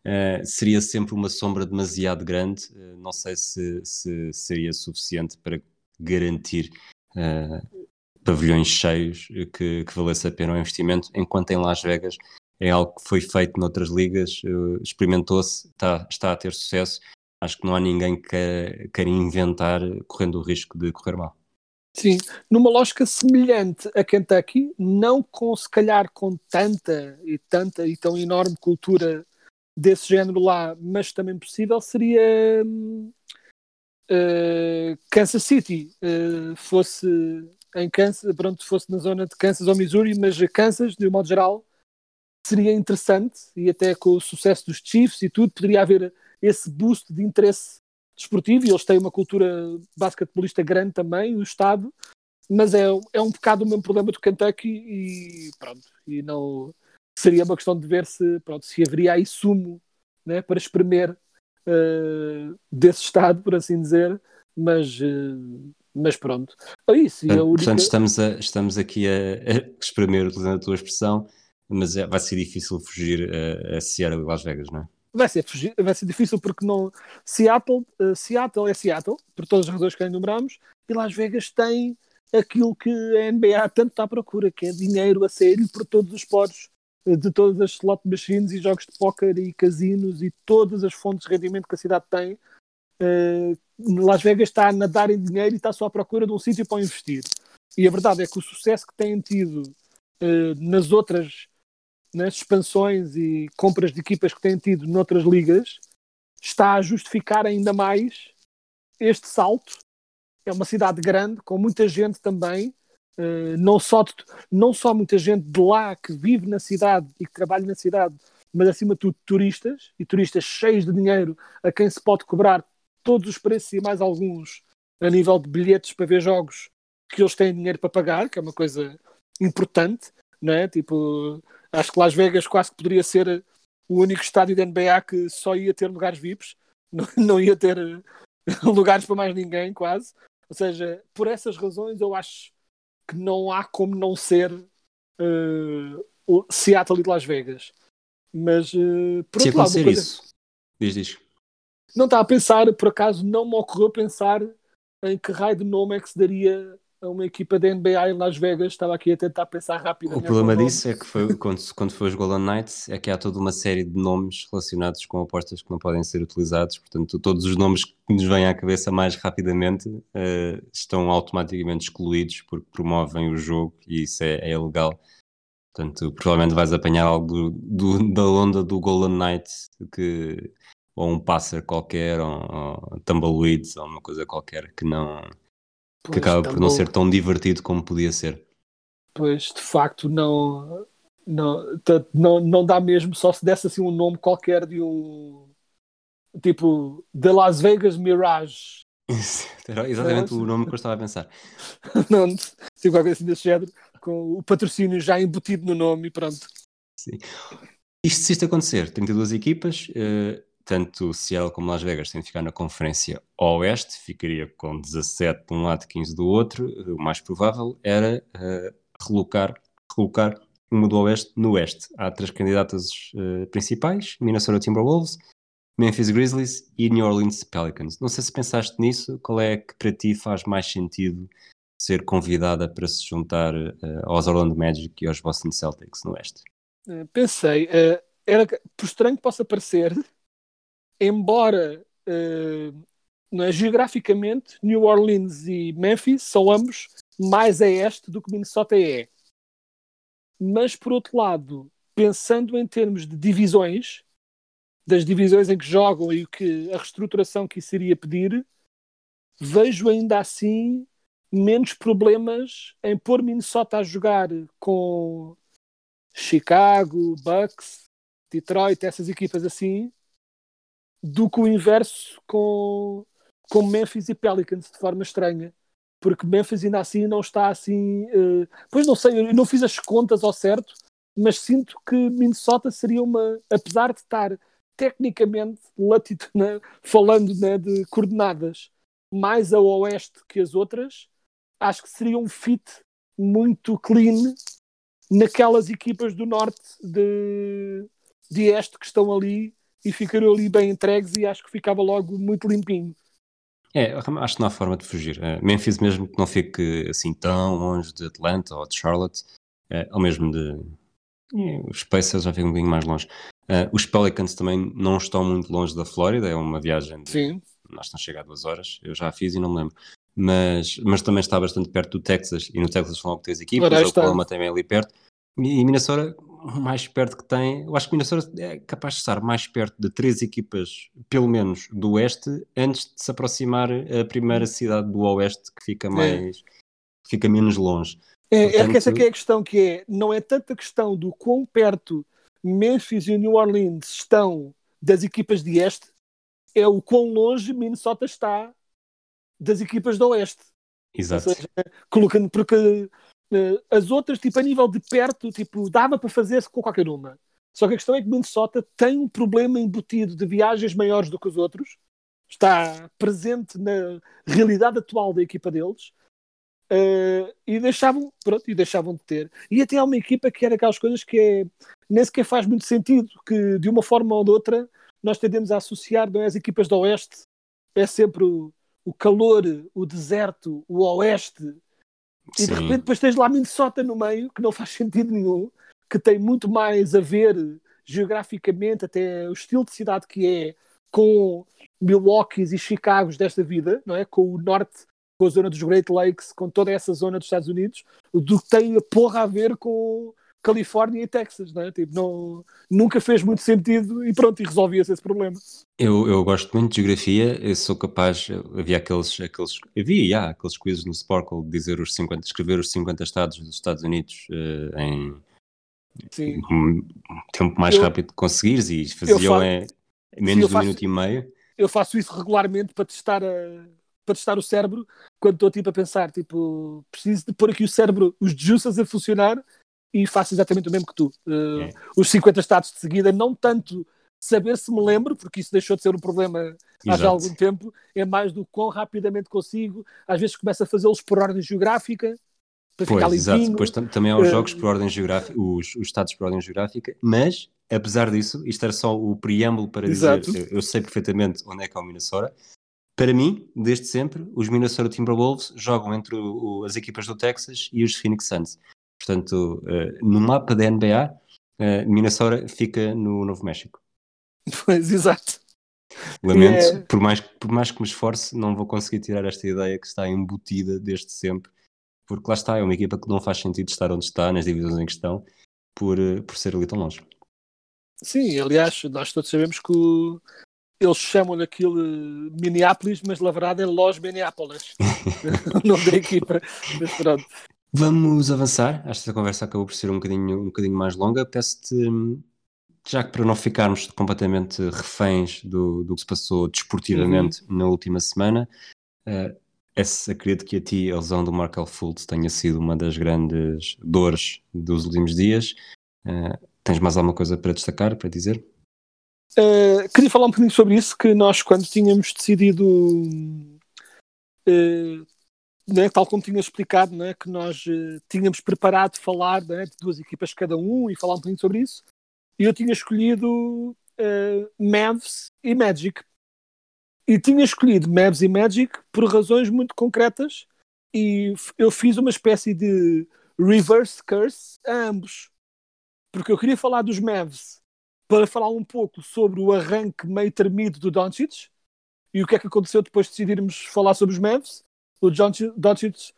[0.06, 2.66] uh, seria sempre uma sombra demasiado grande.
[2.72, 5.60] Uh, não sei se, se, seria suficiente para
[5.98, 6.70] garantir
[7.16, 7.86] uh,
[8.24, 12.16] pavilhões cheios que, que valesse a pena o investimento, enquanto em Las Vegas
[12.60, 14.40] é algo que foi feito noutras ligas,
[14.80, 17.00] experimentou-se, está, está a ter sucesso.
[17.40, 21.36] Acho que não há ninguém que queira inventar correndo o risco de correr mal.
[21.92, 22.18] Sim,
[22.50, 28.18] numa lógica semelhante a Kentucky, não com se calhar com tanta e tanta e tão
[28.18, 29.24] enorme cultura
[29.76, 32.64] desse género lá, mas também possível seria
[34.10, 37.06] uh, Kansas City, uh, fosse
[37.76, 41.26] em Kansas, pronto, fosse na zona de Kansas ou Missouri, mas Kansas, de um modo
[41.26, 41.66] geral,
[42.46, 47.12] seria interessante e até com o sucesso dos Chiefs e tudo, poderia haver esse boost
[47.12, 47.80] de interesse
[48.16, 51.92] desportivo e eles têm uma cultura basquetebolista grande também, o Estado,
[52.48, 56.72] mas é, é um bocado o mesmo problema do Kentucky e pronto, e não
[57.24, 59.80] seria uma questão de ver se, pronto, se haveria aí sumo
[60.24, 61.10] né, para espremer
[61.66, 64.20] uh, desse Estado, por assim dizer,
[64.56, 66.54] mas, uh, mas pronto.
[66.88, 67.64] É isso, portanto, única...
[67.64, 71.26] portanto, estamos, a, estamos aqui a, a espremer, utilizando a tua expressão,
[71.68, 74.88] mas é, vai ser difícil fugir a, a Seattle e Las Vegas, não é?
[75.14, 75.44] vai ser,
[75.80, 76.92] vai ser difícil porque não.
[77.24, 80.58] Seattle, uh, Seattle é Seattle, por todas as razões que enumeramos,
[80.88, 81.96] e Las Vegas tem
[82.32, 86.12] aquilo que a NBA tanto está à procura, que é dinheiro a sério por todos
[86.12, 86.68] os poros
[87.06, 91.26] de todas as slot machines e jogos de póquer e casinos e todas as fontes
[91.26, 92.38] de rendimento que a cidade tem.
[93.02, 96.38] Uh, Las Vegas está a nadar em dinheiro e está só à procura de um
[96.38, 97.22] sítio para investir.
[97.76, 101.48] E a verdade é que o sucesso que têm tido uh, nas outras
[102.14, 105.80] nas expansões e compras de equipas que têm tido noutras ligas,
[106.40, 108.30] está a justificar ainda mais
[109.00, 109.78] este salto.
[110.46, 112.72] É uma cidade grande, com muita gente também,
[113.58, 114.12] não, só de,
[114.50, 118.14] não só muita gente de lá que vive na cidade e que trabalha na cidade,
[118.52, 122.64] mas acima de tudo turistas, e turistas cheios de dinheiro a quem se pode cobrar
[123.02, 124.62] todos os preços e mais alguns
[125.00, 126.70] a nível de bilhetes para ver jogos
[127.08, 128.98] que eles têm dinheiro para pagar, que é uma coisa
[129.40, 130.66] importante, não é?
[130.66, 131.42] Tipo,
[131.74, 133.44] Acho que Las Vegas quase que poderia ser
[133.88, 136.56] o único estádio da NBA que só ia ter lugares VIPs,
[136.92, 138.02] não, não ia ter eh,
[138.62, 140.14] lugares para mais ninguém, quase.
[140.48, 142.52] Ou seja, por essas razões eu acho
[143.08, 147.72] que não há como não ser uh, Seattle e Las Vegas.
[148.32, 149.90] Mas uh, por Se outro lado, coisa...
[149.90, 150.22] isso,
[150.80, 151.18] diz, diz.
[151.94, 154.42] Não está a pensar, por acaso não me ocorreu pensar
[155.02, 158.12] em que raio de nome é que se daria a uma equipa da NBA em
[158.14, 158.72] Las Vegas.
[158.72, 160.16] Estava aqui a tentar pensar rápido.
[160.16, 163.18] O problema disso é que foi, quando, quando foi os Golden Knights é que há
[163.18, 166.78] toda uma série de nomes relacionados com apostas que não podem ser utilizados.
[166.78, 172.42] Portanto, todos os nomes que nos vêm à cabeça mais rapidamente uh, estão automaticamente excluídos
[172.42, 174.98] porque promovem o jogo e isso é, é ilegal.
[175.74, 180.52] Portanto, provavelmente vais apanhar algo do, do, da onda do Golden Knights que
[180.96, 185.20] ou um passer qualquer, ou, ou tumbleweeds, ou uma coisa qualquer que não
[186.10, 188.44] que acaba por não ser tão divertido como podia ser.
[189.14, 190.86] Pois, de facto, não,
[191.26, 191.80] não,
[192.12, 195.48] não, não dá mesmo, só se desse assim um nome qualquer de um
[196.42, 198.84] tipo The Las Vegas Mirage.
[199.68, 201.28] Era exatamente não, o nome que eu estava a pensar.
[202.10, 206.46] não, tipo qualquer assim desse género, com o patrocínio já embutido no nome e pronto.
[206.98, 207.18] Sim.
[208.04, 212.42] Isto, se isto acontecer, 32 equipas, uh, tanto Seattle como Las Vegas têm de ficar
[212.42, 216.66] na Conferência Oeste, ficaria com 17 de um lado e 15 do outro.
[216.94, 219.54] O mais provável era uh, relocar,
[219.94, 220.40] relocar
[220.70, 221.88] uma do Oeste no Oeste.
[221.98, 225.18] Há três candidatas uh, principais: Minnesota Timberwolves,
[225.78, 228.00] Memphis Grizzlies e New Orleans Pelicans.
[228.00, 231.28] Não sei se pensaste nisso, qual é que para ti faz mais sentido
[231.78, 236.42] ser convidada para se juntar uh, aos Orlando Magic e aos Boston Celtics no Oeste?
[237.12, 237.66] Pensei,
[238.26, 238.46] era,
[238.76, 239.94] por estranho que possa parecer,
[241.00, 242.84] embora uh,
[243.30, 246.88] não é, geograficamente New Orleans e Memphis são ambos
[247.18, 249.08] mais a este do que Minnesota é.
[250.40, 254.02] Mas por outro lado, pensando em termos de divisões,
[254.86, 258.46] das divisões em que jogam e que a reestruturação que isso iria pedir,
[259.40, 260.86] vejo ainda assim
[261.32, 264.28] menos problemas em pôr Minnesota a jogar
[264.60, 265.36] com
[266.12, 267.90] Chicago, Bucks,
[268.30, 269.92] Detroit, essas equipas assim,
[271.04, 273.04] do que o inverso com,
[273.50, 275.52] com Memphis e Pelicans, de forma estranha.
[276.00, 278.04] Porque Memphis ainda assim não está assim.
[278.06, 280.74] Uh, pois não sei, eu não fiz as contas ao certo,
[281.14, 283.38] mas sinto que Minnesota seria uma.
[283.50, 284.38] Apesar de estar
[284.76, 288.70] tecnicamente, latito, né, falando né, de coordenadas,
[289.12, 291.08] mais a oeste que as outras,
[291.60, 292.62] acho que seria um fit
[293.16, 294.34] muito clean
[295.10, 297.86] naquelas equipas do norte de,
[298.30, 299.54] de este que estão ali
[299.84, 302.94] e ficariam ali bem entregues e acho que ficava logo muito limpinho.
[303.74, 305.18] É, acho que não há forma de fugir.
[305.18, 309.24] Uh, Memphis mesmo que não fique assim tão longe de Atlanta ou de Charlotte,
[309.72, 310.52] uh, ou mesmo de...
[311.32, 313.08] Uh, os Pacers já ficam um bocadinho mais longe.
[313.44, 317.10] Uh, os Pelicans também não estão muito longe da Flórida, é uma viagem de...
[317.10, 317.42] Sim.
[317.68, 319.74] Nós estamos a chegar a duas horas, eu já a fiz e não me lembro.
[320.14, 323.72] Mas, mas também está bastante perto do Texas, e no Texas são logo três equipas,
[323.72, 323.88] o.
[323.88, 324.94] Oklahoma também é ali perto.
[325.36, 329.20] E, e Minnesota, mais perto que tem, eu acho que Minnesota é capaz de estar
[329.22, 334.46] mais perto de três equipas, pelo menos do Oeste, antes de se aproximar a primeira
[334.46, 337.98] cidade do Oeste que fica mais, que fica menos longe.
[338.30, 340.96] É, é que Portanto- essa que é a questão que é, não é tanta questão
[340.96, 342.04] do quão perto
[342.42, 345.90] Memphis e New Orleans estão das equipas de este,
[346.54, 348.52] é o quão longe Minnesota está
[349.40, 350.44] das equipas do oeste.
[350.94, 351.28] Exato.
[351.28, 351.48] Ou seja,
[351.88, 352.88] colocando, porque
[353.70, 357.18] as outras, tipo, a nível de perto, tipo, dava para fazer-se com qualquer uma.
[357.52, 361.18] Só que a questão é que Minnesota tem um problema embutido de viagens maiores do
[361.18, 361.76] que os outros,
[362.28, 365.92] está presente na realidade atual da equipa deles,
[366.70, 369.30] eh, e deixavam, pronto, e deixavam de ter.
[369.50, 371.44] E até há uma equipa que era aquelas coisas que é,
[371.88, 374.68] nem sequer faz muito sentido, que de uma forma ou de outra
[375.02, 377.22] nós tendemos a associar não é, as equipas do Oeste,
[377.74, 378.52] é sempre o,
[378.84, 379.44] o calor,
[379.74, 381.56] o deserto, o Oeste,
[382.38, 382.54] e de Sim.
[382.54, 385.50] repente depois tens lá Minnesota no meio, que não faz sentido nenhum,
[385.88, 387.36] que tem muito mais a ver
[387.84, 390.54] geograficamente, até o estilo de cidade que é,
[390.90, 391.44] com
[391.80, 394.04] Milwaukee's e Chicagos desta vida, não é?
[394.04, 394.86] Com o norte,
[395.18, 398.48] com a zona dos Great Lakes, com toda essa zona dos Estados Unidos, do que
[398.48, 400.14] tem a porra a ver com
[400.44, 401.72] Califórnia e Texas, não é?
[401.72, 405.36] Tipo, não, nunca fez muito sentido e pronto, e resolvia-se esse problema.
[405.78, 410.58] Eu, eu gosto muito de geografia, eu sou capaz, havia aqueles, aqueles havia já, aqueles
[410.58, 414.82] quizzes no Sparkle de dizer os 50, escrever os 50 estados dos Estados Unidos eh,
[414.82, 415.16] em
[416.10, 416.40] Sim.
[416.50, 416.82] um
[417.32, 419.66] tempo mais Eu- rápido de conseguires e faziam fa- em
[420.20, 421.32] menos de um minuto e meio.
[421.56, 423.64] eu faço isso regularmente para testar, a-
[424.04, 424.86] para testar o cérebro
[425.20, 428.84] quando estou tipo a pensar, tipo, preciso de pôr aqui o cérebro, os juices a
[428.84, 429.42] funcionar
[429.94, 431.06] e faço exatamente o mesmo que tu.
[431.26, 431.70] Uh, É.
[431.96, 433.86] Os 50 estados de seguida, não tanto
[434.20, 437.08] saber se me lembro, porque isso deixou de ser um problema há já Exato.
[437.08, 439.86] algum tempo, é mais do quão rapidamente consigo.
[440.08, 442.14] Às vezes começo a fazê-los por ordem geográfica,
[442.76, 443.36] para ficar Pois, exato.
[443.38, 443.52] limpinho.
[443.52, 446.40] Depois tam- também há os Eh, jogos por ordem geográfica, os, os estados por ordem
[446.40, 450.32] geográfica, mas apesar disso, isto era só o preâmbulo para Exato.
[450.32, 452.34] dizer, eu, eu sei perfeitamente onde é que é o Minnesota.
[452.96, 457.68] Para mim, desde sempre, os Minnesota Timberwolves jogam entre o- o- as equipas do Texas
[457.72, 458.58] e os Phoenix Suns.
[458.98, 461.14] Portanto, eh, no mapa da NBA,
[461.58, 463.80] eh, Minnesota fica no Novo México.
[464.64, 465.40] Pois, exato.
[466.22, 466.78] Lamento, É.
[466.82, 470.08] por, mais, por mais que me esforce, não vou conseguir tirar esta ideia que está
[470.08, 471.50] embutida desde sempre,
[472.06, 474.78] porque lá está, é uma equipa que não faz sentido estar onde está, nas divisões
[474.78, 475.24] em questão,
[475.74, 477.00] por, eh, por ser ali tão longe.
[478.02, 480.20] Sim, aliás, nós todos sabemos que o-
[480.80, 481.76] eles chamam aquilo
[482.40, 484.74] Minneapolis, mas na verdade é Los Minneapolis,
[485.64, 486.40] o nome da equipa.
[486.80, 487.24] Mas pronto.
[487.76, 492.22] Vamos avançar, esta conversa acabou por ser um bocadinho, um bocadinho mais longa, peço-te, hum,
[492.86, 497.98] já que para não ficarmos completamente reféns do, do que se passou desportivamente na última
[497.98, 498.48] semana,
[499.06, 499.36] eh,
[499.74, 503.76] esse, acredito que a ti a lesão do Markel Fultz tenha sido uma das grandes
[503.82, 505.56] dores dos últimos dias.
[506.06, 508.46] Eh, tens mais alguma coisa para destacar, para dizer?
[509.36, 512.64] Uh, queria falar um bocadinho sobre isso, que nós quando tínhamos decidido,
[514.46, 515.06] uh,
[515.66, 519.98] né, tal como tinha explicado, né, que nós uh, tínhamos preparado falar né, de duas
[519.98, 521.82] equipas cada um e falar um bocadinho sobre isso,
[522.38, 523.26] e eu tinha escolhido
[523.70, 526.02] uh, Mavs e Magic.
[527.06, 530.46] E tinha escolhido Mavs e Magic por razões muito concretas
[530.94, 533.06] e eu fiz uma espécie de
[533.38, 535.30] reverse curse a ambos.
[536.12, 537.60] Porque eu queria falar dos Mavs
[538.06, 541.48] para falar um pouco sobre o arranque meio termido do Doncic
[542.12, 544.63] e o que é que aconteceu depois de decidirmos falar sobre os Mavs.
[545.04, 546.14] O Doncic Doncic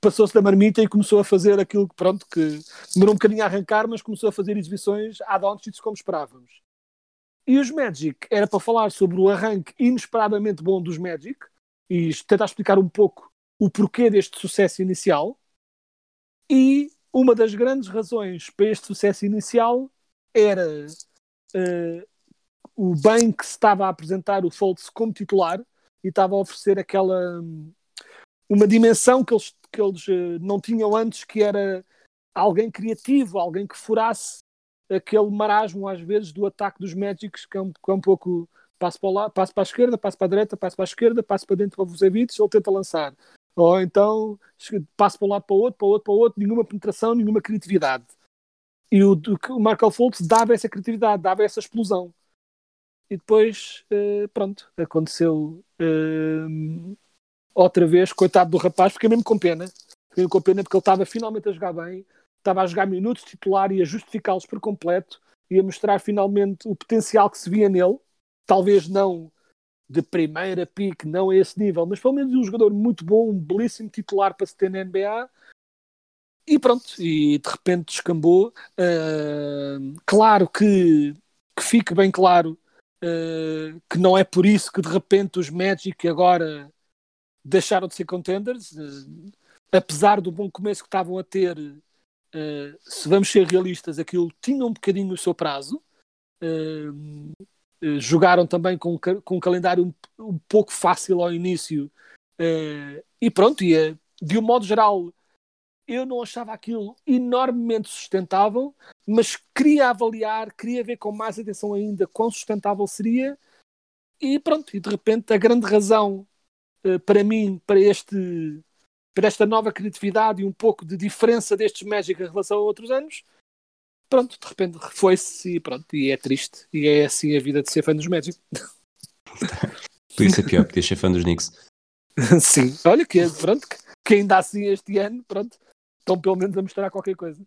[0.00, 2.60] passou-se da marmita e começou a fazer aquilo que, pronto, que
[2.92, 6.60] demorou um bocadinho a arrancar, mas começou a fazer exibições à Doncic como esperávamos.
[7.46, 11.38] E os Magic era para falar sobre o arranque inesperadamente bom dos Magic
[11.88, 15.38] e tentar explicar um pouco o porquê deste sucesso inicial.
[16.50, 19.88] E uma das grandes razões para este sucesso inicial
[20.34, 20.84] era
[21.54, 22.06] eh,
[22.74, 25.64] o bem que se estava a apresentar o Fultz como titular
[26.02, 27.40] e estava a oferecer aquela
[28.48, 31.84] uma dimensão que eles, que eles eh, não tinham antes, que era
[32.34, 34.38] alguém criativo, alguém que furasse
[34.90, 38.48] aquele marasmo às vezes do ataque dos Magics, que é um, que é um pouco
[38.78, 41.22] passo para, lá, passo para a esquerda, passo para a direita, passo para a esquerda,
[41.22, 43.14] passo para dentro para o Vucevic, ele tenta lançar.
[43.56, 44.38] Ou então
[44.96, 47.14] passo para um lado para o outro, para o outro, para o outro, nenhuma penetração,
[47.14, 48.04] nenhuma criatividade.
[48.92, 49.20] E o,
[49.50, 52.14] o Markel Fultz dava essa criatividade, dava essa explosão.
[53.10, 56.96] e depois, uh, pronto, aconteceu uh,
[57.56, 59.66] outra vez, coitado do rapaz, fiquei mesmo com pena.
[59.66, 62.06] Fiquei mesmo com pena porque ele estava finalmente a jogar bem,
[62.38, 66.76] estava a jogar minutos titular e a justificá-los por completo e a mostrar finalmente o
[66.76, 67.98] potencial que se via nele.
[68.44, 69.32] Talvez não
[69.88, 73.38] de primeira pique, não a esse nível, mas pelo menos um jogador muito bom, um
[73.38, 75.30] belíssimo titular para se ter na NBA.
[76.46, 78.52] E pronto, e de repente descambou.
[78.78, 81.14] Uh, claro que,
[81.56, 82.58] que fique bem claro
[83.02, 86.72] uh, que não é por isso que de repente os Magic agora
[87.48, 89.32] deixaram de ser contenders, uh,
[89.72, 91.56] apesar do bom começo que estavam a ter.
[92.80, 95.82] se vamos ser realistas, aquilo tinha um bocadinho o seu prazo.
[96.42, 97.32] Uh,
[97.98, 99.84] jogaram também com, com um calendário
[100.18, 101.90] um, um pouco fácil ao início
[102.40, 105.12] uh, e pronto, e, uh, de um modo geral
[105.86, 108.74] eu não achava aquilo enormemente sustentável,
[109.06, 113.38] mas queria avaliar, queria ver com mais atenção ainda quão sustentável seria
[114.20, 116.26] e pronto, e de repente a grande razão
[117.04, 118.62] para mim, para este
[119.14, 122.90] para esta nova criatividade e um pouco de diferença destes Magic em relação a outros
[122.90, 123.22] anos
[124.08, 126.66] pronto, de repente foi-se e pronto, e é triste.
[126.72, 128.38] E é assim a vida de ser fã dos Magic.
[130.16, 131.52] Por isso é pior, podia ser fã dos Knicks.
[132.40, 133.66] Sim, olha que pronto,
[134.04, 135.58] que ainda assim este ano, pronto,
[135.98, 137.40] estão pelo menos a mostrar qualquer coisa.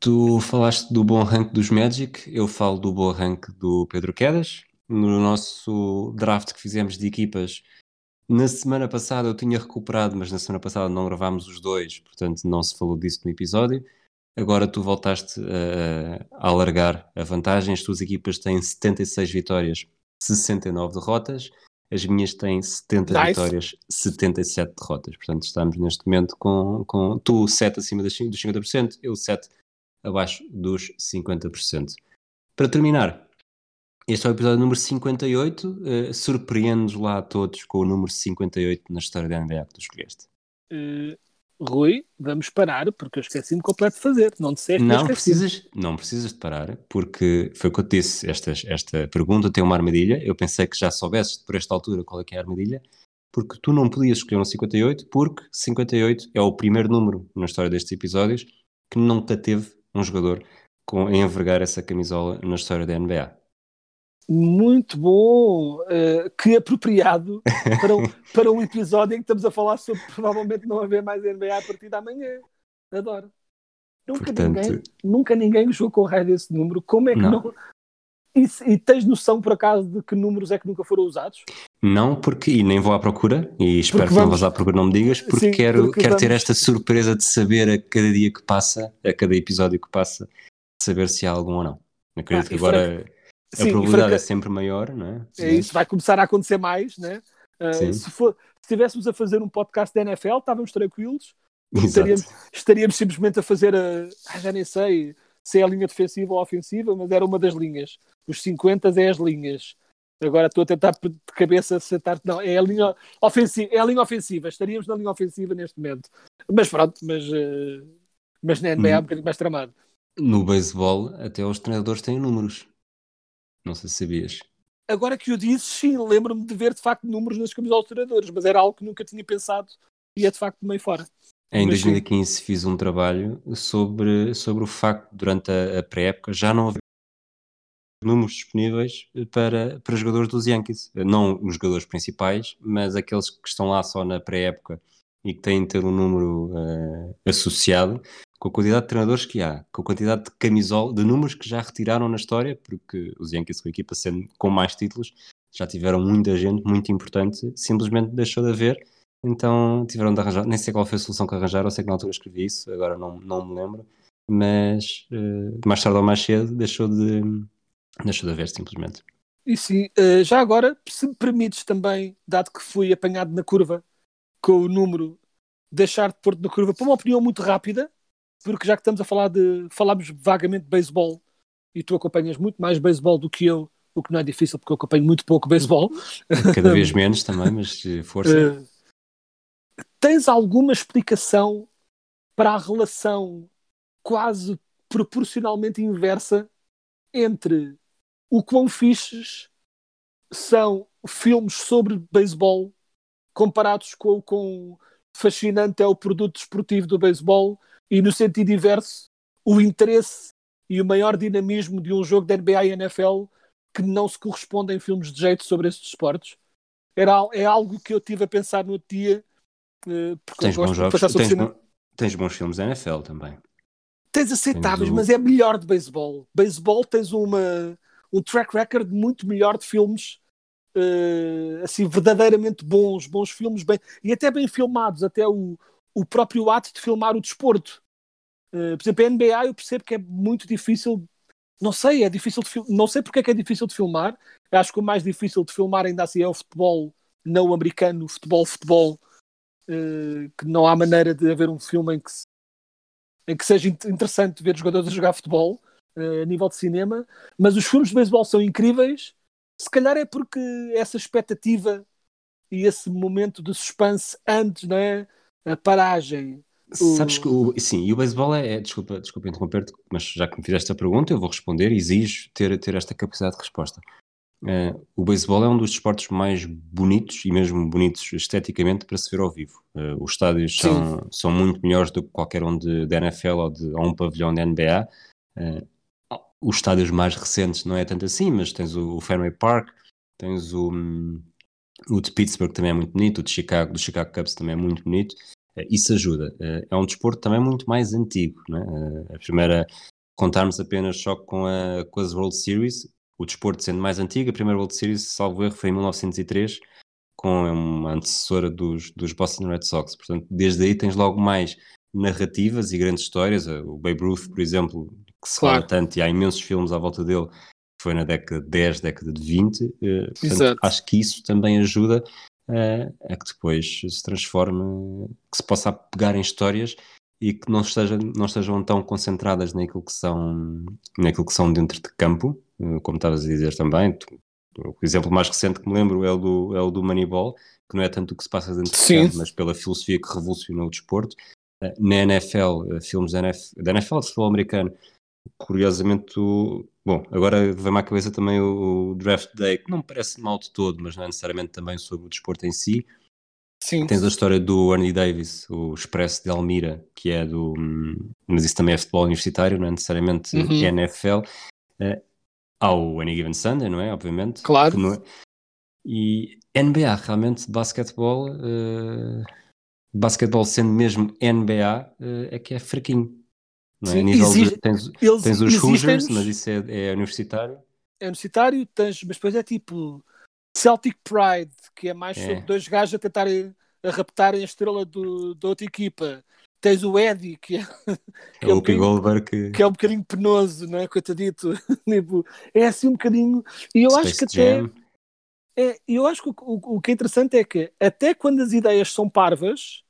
[0.00, 4.64] Tu falaste do bom rank dos Magic, eu falo do bom rank do Pedro Quedas.
[4.88, 7.62] No nosso draft que fizemos de equipas,
[8.30, 12.44] na semana passada eu tinha recuperado, mas na semana passada não gravámos os dois, portanto
[12.44, 13.84] não se falou disso no episódio.
[14.36, 17.74] Agora tu voltaste a, a alargar a vantagem.
[17.74, 19.86] As tuas equipas têm 76 vitórias,
[20.22, 21.50] 69 derrotas.
[21.92, 23.28] As minhas têm 70 nice.
[23.30, 25.16] vitórias, 77 derrotas.
[25.16, 29.48] Portanto, estamos neste momento com, com tu 7 acima dos 50%, eu 7
[30.04, 31.94] abaixo dos 50%.
[32.54, 33.28] Para terminar,
[34.12, 35.68] este é o episódio número 58.
[35.68, 39.80] Uh, Surpreende-nos lá a todos com o número 58 na história da NBA que tu
[39.80, 40.24] escolheste.
[40.72, 41.16] Uh,
[41.62, 44.34] Rui, vamos parar, porque eu esqueci-me completo de fazer.
[44.40, 48.28] Não disseste não precisas, não precisas de parar, porque foi o que eu te disse.
[48.28, 50.20] Esta, esta pergunta tem uma armadilha.
[50.24, 52.82] Eu pensei que já soubesses por esta altura qual é que é a armadilha,
[53.30, 57.70] porque tu não podias escolher um 58, porque 58 é o primeiro número na história
[57.70, 58.46] destes episódios
[58.90, 60.42] que nunca teve um jogador
[60.84, 63.39] com, a envergar essa camisola na história da NBA
[64.32, 67.42] muito bom, uh, que apropriado
[67.80, 68.02] para um,
[68.32, 71.62] para um episódio em que estamos a falar sobre provavelmente não haver mais NBA a
[71.62, 72.38] partir da manhã.
[72.92, 73.28] Adoro.
[74.06, 74.54] Nunca, Portanto...
[74.54, 76.80] ninguém, nunca ninguém jogou com o raio desse número.
[76.80, 77.42] Como é que não?
[77.42, 77.54] não...
[78.36, 81.42] E, e, tens noção, por acaso, de que números é que nunca foram usados?
[81.82, 84.16] Não, porque, e nem vou à procura, e espero porque que vamos...
[84.16, 86.22] não vás à procura, não me digas, porque Sim, quero, porque quero vamos...
[86.22, 90.28] ter esta surpresa de saber a cada dia que passa, a cada episódio que passa,
[90.80, 91.80] saber se há algum ou não.
[92.16, 93.19] Acredito ah, que agora.
[93.54, 95.26] Sim, a probabilidade é sempre maior, não é?
[95.38, 97.20] É isso, vai começar a acontecer mais, né?
[97.60, 101.34] Uh, se, for, se estivéssemos a fazer um podcast da NFL, estávamos tranquilos,
[101.74, 104.08] estaríamos, estaríamos, simplesmente a fazer a.
[104.28, 107.54] Ah, já nem sei se é a linha defensiva ou ofensiva, mas era uma das
[107.54, 107.98] linhas.
[108.26, 109.74] Os 50 é as linhas.
[110.22, 112.20] Agora estou a tentar de cabeça acertar.
[112.22, 113.70] Não, é a linha ofensiva.
[113.72, 114.48] É a linha ofensiva.
[114.48, 116.10] Estaríamos na linha ofensiva neste momento.
[116.52, 117.88] Mas pronto, mas, uh,
[118.42, 119.02] mas na NBA é um hum.
[119.02, 119.74] bocadinho mais tramado.
[120.18, 122.68] No beisebol, até os treinadores têm números.
[123.64, 124.40] Não sei se sabias.
[124.88, 128.30] Agora que o disse, sim, lembro-me de ver de facto números nas camisolas dos treinadores,
[128.30, 129.68] mas era algo que nunca tinha pensado
[130.16, 131.06] e é de facto meio fora.
[131.52, 132.42] Em mas, 2015 sim.
[132.44, 136.80] fiz um trabalho sobre, sobre o facto, durante a, a pré-época, já não haver
[138.02, 140.90] números disponíveis para, para jogadores dos Yankees.
[140.94, 144.80] Não os jogadores principais, mas aqueles que estão lá só na pré-época
[145.24, 148.00] e que têm de ter um número uh, associado
[148.38, 151.46] com a quantidade de treinadores que há, com a quantidade de camisola, de números que
[151.46, 155.12] já retiraram na história, porque os Yankees, com a equipa sendo com mais títulos,
[155.52, 158.82] já tiveram muita gente muito importante, simplesmente deixou de haver,
[159.22, 161.94] então tiveram de arranjar, nem sei qual foi a solução que arranjaram, sei que na
[161.94, 163.86] altura escrevi isso, agora não, não me lembro,
[164.26, 167.20] mas uh, mais tarde ou mais cedo deixou de,
[168.02, 169.04] deixou de haver simplesmente.
[169.44, 173.84] E sim, uh, já agora, se me permites também, dado que fui apanhado na curva
[174.40, 175.18] com o número,
[175.70, 177.90] deixar de pôr-te na curva para uma opinião muito rápida,
[178.42, 179.68] porque já que estamos a falar de.
[179.70, 181.22] falámos vagamente de beisebol
[181.74, 184.72] e tu acompanhas muito mais beisebol do que eu, o que não é difícil porque
[184.72, 185.90] eu acompanho muito pouco beisebol.
[186.54, 188.60] Cada vez menos também, mas força.
[188.60, 188.68] Uh,
[190.00, 191.68] tens alguma explicação
[192.34, 193.48] para a relação
[194.02, 196.50] quase proporcionalmente inversa
[197.12, 197.78] entre
[198.28, 199.48] o quão fixes
[200.32, 202.72] são filmes sobre beisebol
[203.40, 204.78] comparados com o quão
[205.16, 207.58] fascinante é o produto desportivo do beisebol
[207.90, 209.08] e no sentido inverso,
[209.44, 210.32] o interesse
[210.68, 213.24] e o maior dinamismo de um jogo da NBA e NFL
[213.74, 216.36] que não se correspondem em filmes de jeito sobre estes esportes.
[216.94, 219.24] Era, é algo que eu tive a pensar no outro dia,
[219.88, 221.54] eh, porque Tens eu gosto de jogos, tens, bom-
[221.96, 223.38] tens bons filmes da NFL também.
[224.12, 226.28] Tens aceitáveis, Tens o- mas é melhor de beisebol.
[226.34, 227.78] Beisebol tens uma,
[228.12, 230.19] um track record muito melhor de filmes
[230.74, 235.58] eh, assim, verdadeiramente bons, bons filmes, bem, e até bem filmados, até o,
[235.94, 237.82] o próprio ato de filmar o desporto.
[238.52, 241.04] Eh, por exemplo, a NBA eu percebo que é muito difícil,
[241.60, 244.18] não sei, é difícil de não sei porque é que é difícil de filmar.
[244.52, 246.94] Eu acho que o mais difícil de filmar ainda assim é o futebol
[247.24, 249.00] não americano, futebol, futebol,
[249.68, 252.10] eh, que não há maneira de haver um filme em que
[253.26, 255.60] em que seja int- interessante ver jogadores a jogar futebol
[255.96, 257.06] eh, a nível de cinema,
[257.38, 259.14] mas os filmes de beisebol são incríveis.
[259.60, 260.40] Se calhar é porque
[260.74, 261.84] essa expectativa
[262.50, 265.06] e esse momento de suspense antes, não é?
[265.44, 266.42] A paragem.
[266.70, 270.26] O- Sabes que o, sim, e o beisebol é, é- desculpa, desculpa interromper-te, mas já
[270.26, 273.42] que me fizeste a pergunta, eu vou responder e exijo ter, ter esta capacidade de
[273.42, 273.82] resposta.
[274.46, 279.10] Eh, o beisebol é um dos desportos mais bonitos e mesmo bonitos esteticamente para se
[279.10, 279.62] ver ao vivo.
[279.76, 283.50] Eh, os estádios são, são muito melhores do que qualquer um de, da NFL ou,
[283.50, 284.88] de, ou um pavilhão da NBA.
[285.36, 285.66] Eh,
[286.40, 289.68] os estádios mais recentes não é tanto assim, mas tens o, o Fenway Park,
[290.18, 291.22] tens o, hum,
[291.88, 294.56] o de Pittsburgh também é muito bonito, o de Chicago, do Chicago Cubs também é
[294.56, 295.14] muito bonito.
[295.56, 296.34] Eh, Isso ajuda.
[296.40, 298.40] Eh, É um desporto também muito mais antigo.
[298.50, 299.12] É?
[299.12, 299.66] Eh, A primeira,
[300.16, 302.88] contarmos apenas só com, a, com as World Series,
[303.18, 306.58] o desporto sendo mais antigo, a primeira World Series, salvo erro, foi em 1903,
[307.16, 309.96] com uma antecessora dos, dos Boston Red Sox.
[309.96, 311.56] Portanto, desde aí tens logo mais
[311.92, 313.46] narrativas e grandes histórias.
[313.46, 314.90] O Babe Ruth, por exemplo,
[315.22, 315.56] que se Claro.
[315.56, 318.80] fala tanto, e há imensos filmes à volta dele, que foi na década de 10,
[318.80, 319.74] década de 20.
[319.82, 322.02] eh, portanto, acho que isso também ajuda
[322.48, 326.74] eh, a que depois se transforme, que se possa pegar em histórias
[327.20, 330.64] e que não, esteja, não estejam tão concentradas naquilo que são,
[330.98, 333.92] naquilo que são dentro de campo, eh, como estavas a dizer também.
[333.92, 334.18] Tu-
[334.56, 337.34] o exemplo mais recente que me lembro é o do, é o do Moneyball,
[337.70, 338.96] que não é tanto o que se passa dentro Sim.
[338.96, 341.14] de campo, mas pela filosofia que revolucionou o desporto.
[341.78, 344.72] Na NFL, filmes da NFL, da NFL de futebol americano,
[345.38, 350.20] curiosamente, o- bom, agora vem-me à cabeça também o, Draft Day, que não me parece
[350.20, 352.86] mal de todo, mas não é necessariamente também sobre o desporto em si.
[353.62, 353.86] Sim.
[353.86, 357.52] Tens a história do Ernie Davis, o Expresso de Almira, que é do.
[357.58, 360.50] hum, Mas isso também é futebol universitário, não é necessariamente Uhum.
[360.62, 361.22] NFL.
[361.78, 362.02] Eh,
[362.58, 363.92] há o Any Given Sunday, não é?
[363.92, 364.42] Obviamente.
[364.42, 364.94] Claro.
[364.94, 365.02] é-
[365.84, 368.28] E NBA, realmente, basquetebol.
[368.28, 369.24] eh,
[369.92, 373.19] basquetebol sendo mesmo NBA, eh, é que é fraquinho.
[373.80, 373.94] Não é?
[373.94, 377.58] Sim, A nível de- exige- tens, Eles tens os Hoosiers, mas isso é, é universitário.
[377.98, 380.04] é universitário, tens, mas depois é tipo
[380.56, 382.26] Celtic Pride, que é mais É.
[382.26, 386.22] sobre dois gajos a tentarem a raptarem a estrela do, da outra equipa.
[386.60, 387.60] Tens o Eddie, que é,
[388.42, 389.50] É é o um bocadinho- que.
[389.52, 390.86] que é um bocadinho penoso, não é?
[390.86, 391.52] Coitadito.
[391.88, 393.42] tipo, é assim um bocadinho.
[393.74, 394.58] E eu acho que Space até.
[394.60, 394.70] Jam.
[395.56, 398.52] É, eu acho que o, o- o que é interessante é que até quando as
[398.52, 399.82] ideias são parvas,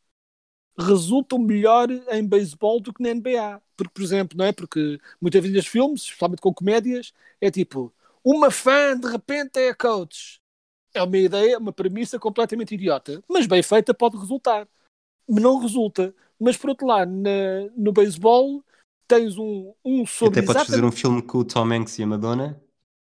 [0.78, 3.60] resultam melhor em beisebol do que na NBA.
[3.80, 4.52] Porque, por exemplo, não é?
[4.52, 7.90] Porque muitas vezes nos filmes, especialmente com comédias, é tipo,
[8.22, 10.38] uma fã de repente é a coach.
[10.92, 13.22] É uma ideia, uma premissa completamente idiota.
[13.26, 14.68] Mas bem feita pode resultar.
[15.26, 16.14] Não resulta.
[16.38, 18.62] Mas por outro lado, na- no beisebol
[19.08, 22.06] tens um, um sobre Até podes fazer um filme com o Tom Hanks e a
[22.06, 22.60] Madonna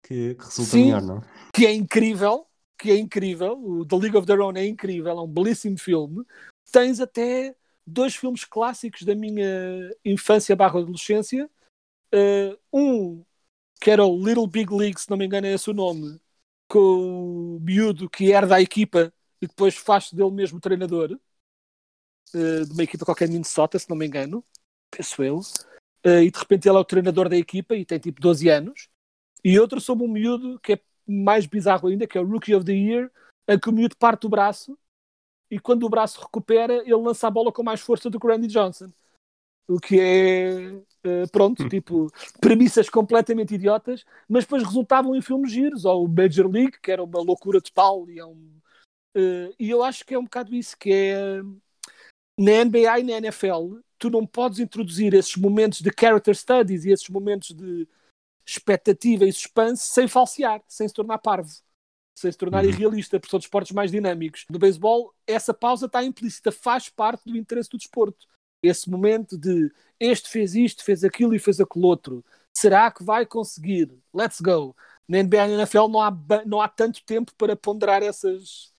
[0.03, 0.85] que, que resulta Sim.
[0.85, 1.23] melhor, não?
[1.53, 2.45] que é incrível,
[2.77, 6.23] que é incrível, o The League of Their Own é incrível, é um belíssimo filme.
[6.71, 7.55] Tens até
[7.85, 11.49] dois filmes clássicos da minha infância barra adolescência.
[12.13, 13.25] Uh, um
[13.79, 16.21] que era o Little Big League, se não me engano é esse o nome,
[16.69, 19.11] com o miúdo que herda a equipa
[19.41, 21.19] e depois faz dele mesmo treinador
[22.33, 24.45] uh, de uma equipa qualquer de Minnesota, se não me engano,
[24.91, 25.39] penso eu.
[26.05, 28.87] Uh, e de repente ele é o treinador da equipa e tem tipo 12 anos.
[29.43, 32.65] E outro sobre um miúdo que é mais bizarro ainda, que é o Rookie of
[32.65, 33.11] the Year,
[33.47, 34.77] em que o miúdo parte o braço
[35.51, 38.29] e quando o braço recupera, ele lança a bola com mais força do que o
[38.29, 38.89] Randy Johnson.
[39.67, 42.07] O que é, eh, pronto, tipo,
[42.39, 47.03] premissas completamente idiotas, mas depois resultavam em filmes giros, ou o Major League, que era
[47.03, 48.49] uma loucura total, e, é um,
[49.15, 51.41] eh, e eu acho que é um bocado isso, que é
[52.39, 56.91] na NBA e na NFL, tu não podes introduzir esses momentos de character studies e
[56.91, 57.87] esses momentos de
[58.45, 61.49] expectativa e suspense sem falsear, sem se tornar parvo,
[62.15, 62.69] sem se tornar Uhum.
[62.69, 64.45] irrealista, porque são desportos mais dinâmicos.
[64.49, 68.27] No beisebol, essa pausa está implícita, faz parte do interesse do desporto.
[68.61, 72.23] Esse momento de este fez isto, fez aquilo e fez aquele outro.
[72.53, 73.91] Será que vai conseguir?
[74.13, 74.75] Let's go.
[75.07, 76.11] Na NBA e na NFL não há,
[76.45, 78.71] não há tanto tempo para ponderar essas,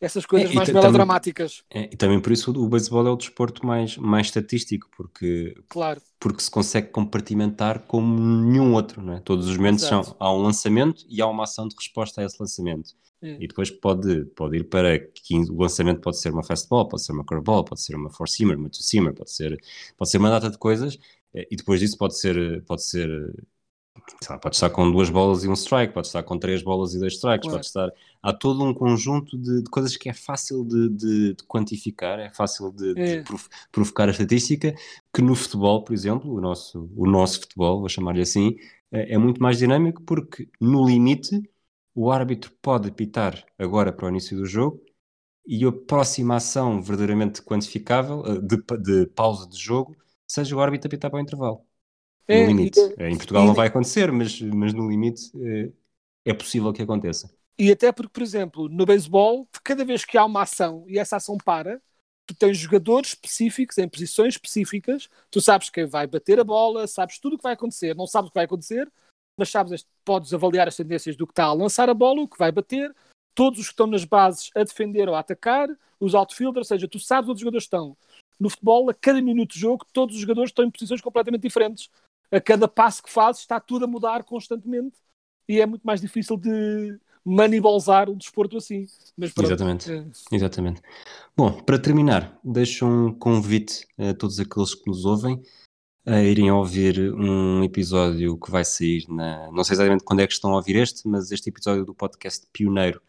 [0.00, 3.66] Essas coisas É, mais melodramáticas, É, e também por isso o beisebol é o desporto
[3.66, 6.00] mais, mais estatístico, porque, claro.
[6.20, 9.20] porque se consegue compartimentar como nenhum outro, não é?
[9.20, 10.06] Todos os momentos Exato.
[10.06, 12.94] são, há um lançamento e há uma ação de resposta a esse lançamento.
[13.20, 13.36] É.
[13.40, 17.12] E depois pode, pode ir para 15, o lançamento pode ser uma fastball, pode ser
[17.12, 19.58] uma curveball, pode ser uma four-seamer, uma two-seamer, pode ser,
[19.96, 20.96] pode ser uma data de coisas,
[21.34, 23.08] eh, e depois disso pode ser, pode ser,
[24.30, 26.98] lá, pode estar com duas bolas e um strike, pode estar com três bolas e
[26.98, 27.48] dois strikes, Claro.
[27.48, 27.90] pode estar,
[28.22, 32.30] há todo um conjunto de, de coisas que é fácil de, de- de quantificar, é
[32.30, 33.24] fácil de, É.
[33.72, 34.74] provocar a estatística,
[35.12, 38.56] que no futebol, por exemplo, o nosso, o nosso futebol, vou chamar-lhe assim,
[38.90, 41.42] é, é muito mais dinâmico porque no limite
[41.94, 44.80] o árbitro pode apitar agora para o início do jogo
[45.46, 49.96] e a próxima ação verdadeiramente quantificável eh, de, de pausa de jogo
[50.28, 51.66] seja o árbitro apitar para o intervalo.
[52.28, 52.78] É, no limite.
[52.98, 55.72] em Portugal e- não vai acontecer, mas, mas no limite eh,
[56.26, 57.32] é possível que aconteça.
[57.58, 61.16] E até porque, por exemplo, no beisebol, cada vez que há uma ação e essa
[61.16, 61.80] ação para,
[62.26, 67.18] tu tens jogadores específicos, em posições específicas, tu sabes quem vai bater a bola, sabes
[67.18, 68.88] tudo o que vai acontecer, não sabes o que vai acontecer,
[69.36, 72.38] mas sabes, podes avaliar as tendências do que está a lançar a bola, o que
[72.38, 72.94] vai bater,
[73.34, 75.68] todos os que estão nas bases a defender ou a atacar,
[75.98, 77.96] os outfielders, ou seja, tu sabes onde os jogadores estão.
[78.38, 81.90] No futebol, a cada minuto de jogo, todos os jogadores estão em posições completamente diferentes.
[82.30, 84.96] A cada passo que fazes, está tudo a mudar constantemente
[85.48, 88.86] e é muito mais difícil de manibolzar um desporto assim.
[89.16, 89.92] Mas pronto, Exatamente.
[89.92, 90.82] é, Exatamente.
[91.36, 95.42] Bom, para terminar, deixo um convite a todos aqueles que nos ouvem
[96.06, 99.50] a irem ouvir um episódio que vai sair na.
[99.52, 102.46] Não sei exatamente quando é que estão a ouvir este, mas este episódio do podcast
[102.50, 103.02] Pioneiro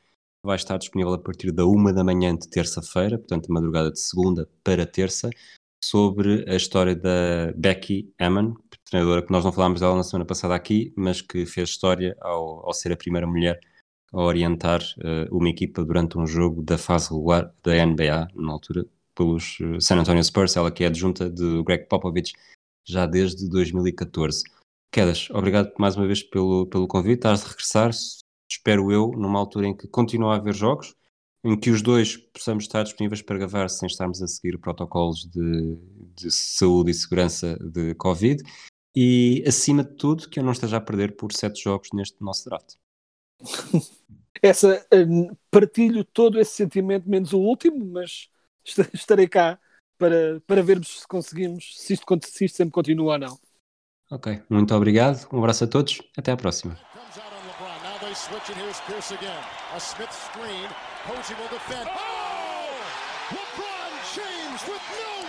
[0.43, 4.49] vai estar disponível a partir da uma da manhã de terça-feira, portanto, madrugada de segunda
[4.63, 5.29] para terça,
[5.81, 8.57] sobre a história da Becky Hammond,
[8.89, 12.65] treinadora que nós não falámos dela na semana passada aqui, mas que fez história ao,
[12.65, 13.59] ao ser a primeira mulher
[14.11, 18.85] a orientar eh, uma equipa durante um jogo da fase regular da NBA, na altura,
[19.13, 22.33] pelos eh, San Antonio Spurs, ela que é adjunta de Greg Popovich
[22.85, 24.43] já desde 2014.
[24.91, 27.19] Quedas, obrigado mais uma vez pelo, pelo convite.
[27.19, 27.91] Estás de regressar,
[28.49, 30.95] espero eu, numa altura em que continua a haver jogos,
[31.43, 35.77] em que os dois possamos estar disponíveis para gravar sem estarmos a seguir protocolos de,
[36.15, 38.43] de saúde e segurança de Covid
[38.95, 42.45] e, acima de tudo, que eu não esteja a perder por sete jogos neste nosso
[42.49, 42.75] draft.
[44.41, 48.29] essa, hum, partilho todo esse sentimento, menos o último, mas
[48.65, 49.59] est- estarei cá
[49.97, 53.39] para, para vermos se conseguimos, se isto, se isto sempre continua ou não.
[54.11, 56.75] Ok, muito obrigado, um abraço a todos, até à próxima.
[56.93, 57.83] Comes out on LeBron.
[57.83, 59.43] Now they switch, and here's Pierce again.
[59.75, 60.67] A Smith screen.
[61.05, 61.87] Posey will defend.
[61.93, 62.49] Oh!
[63.29, 65.28] LeBron James with no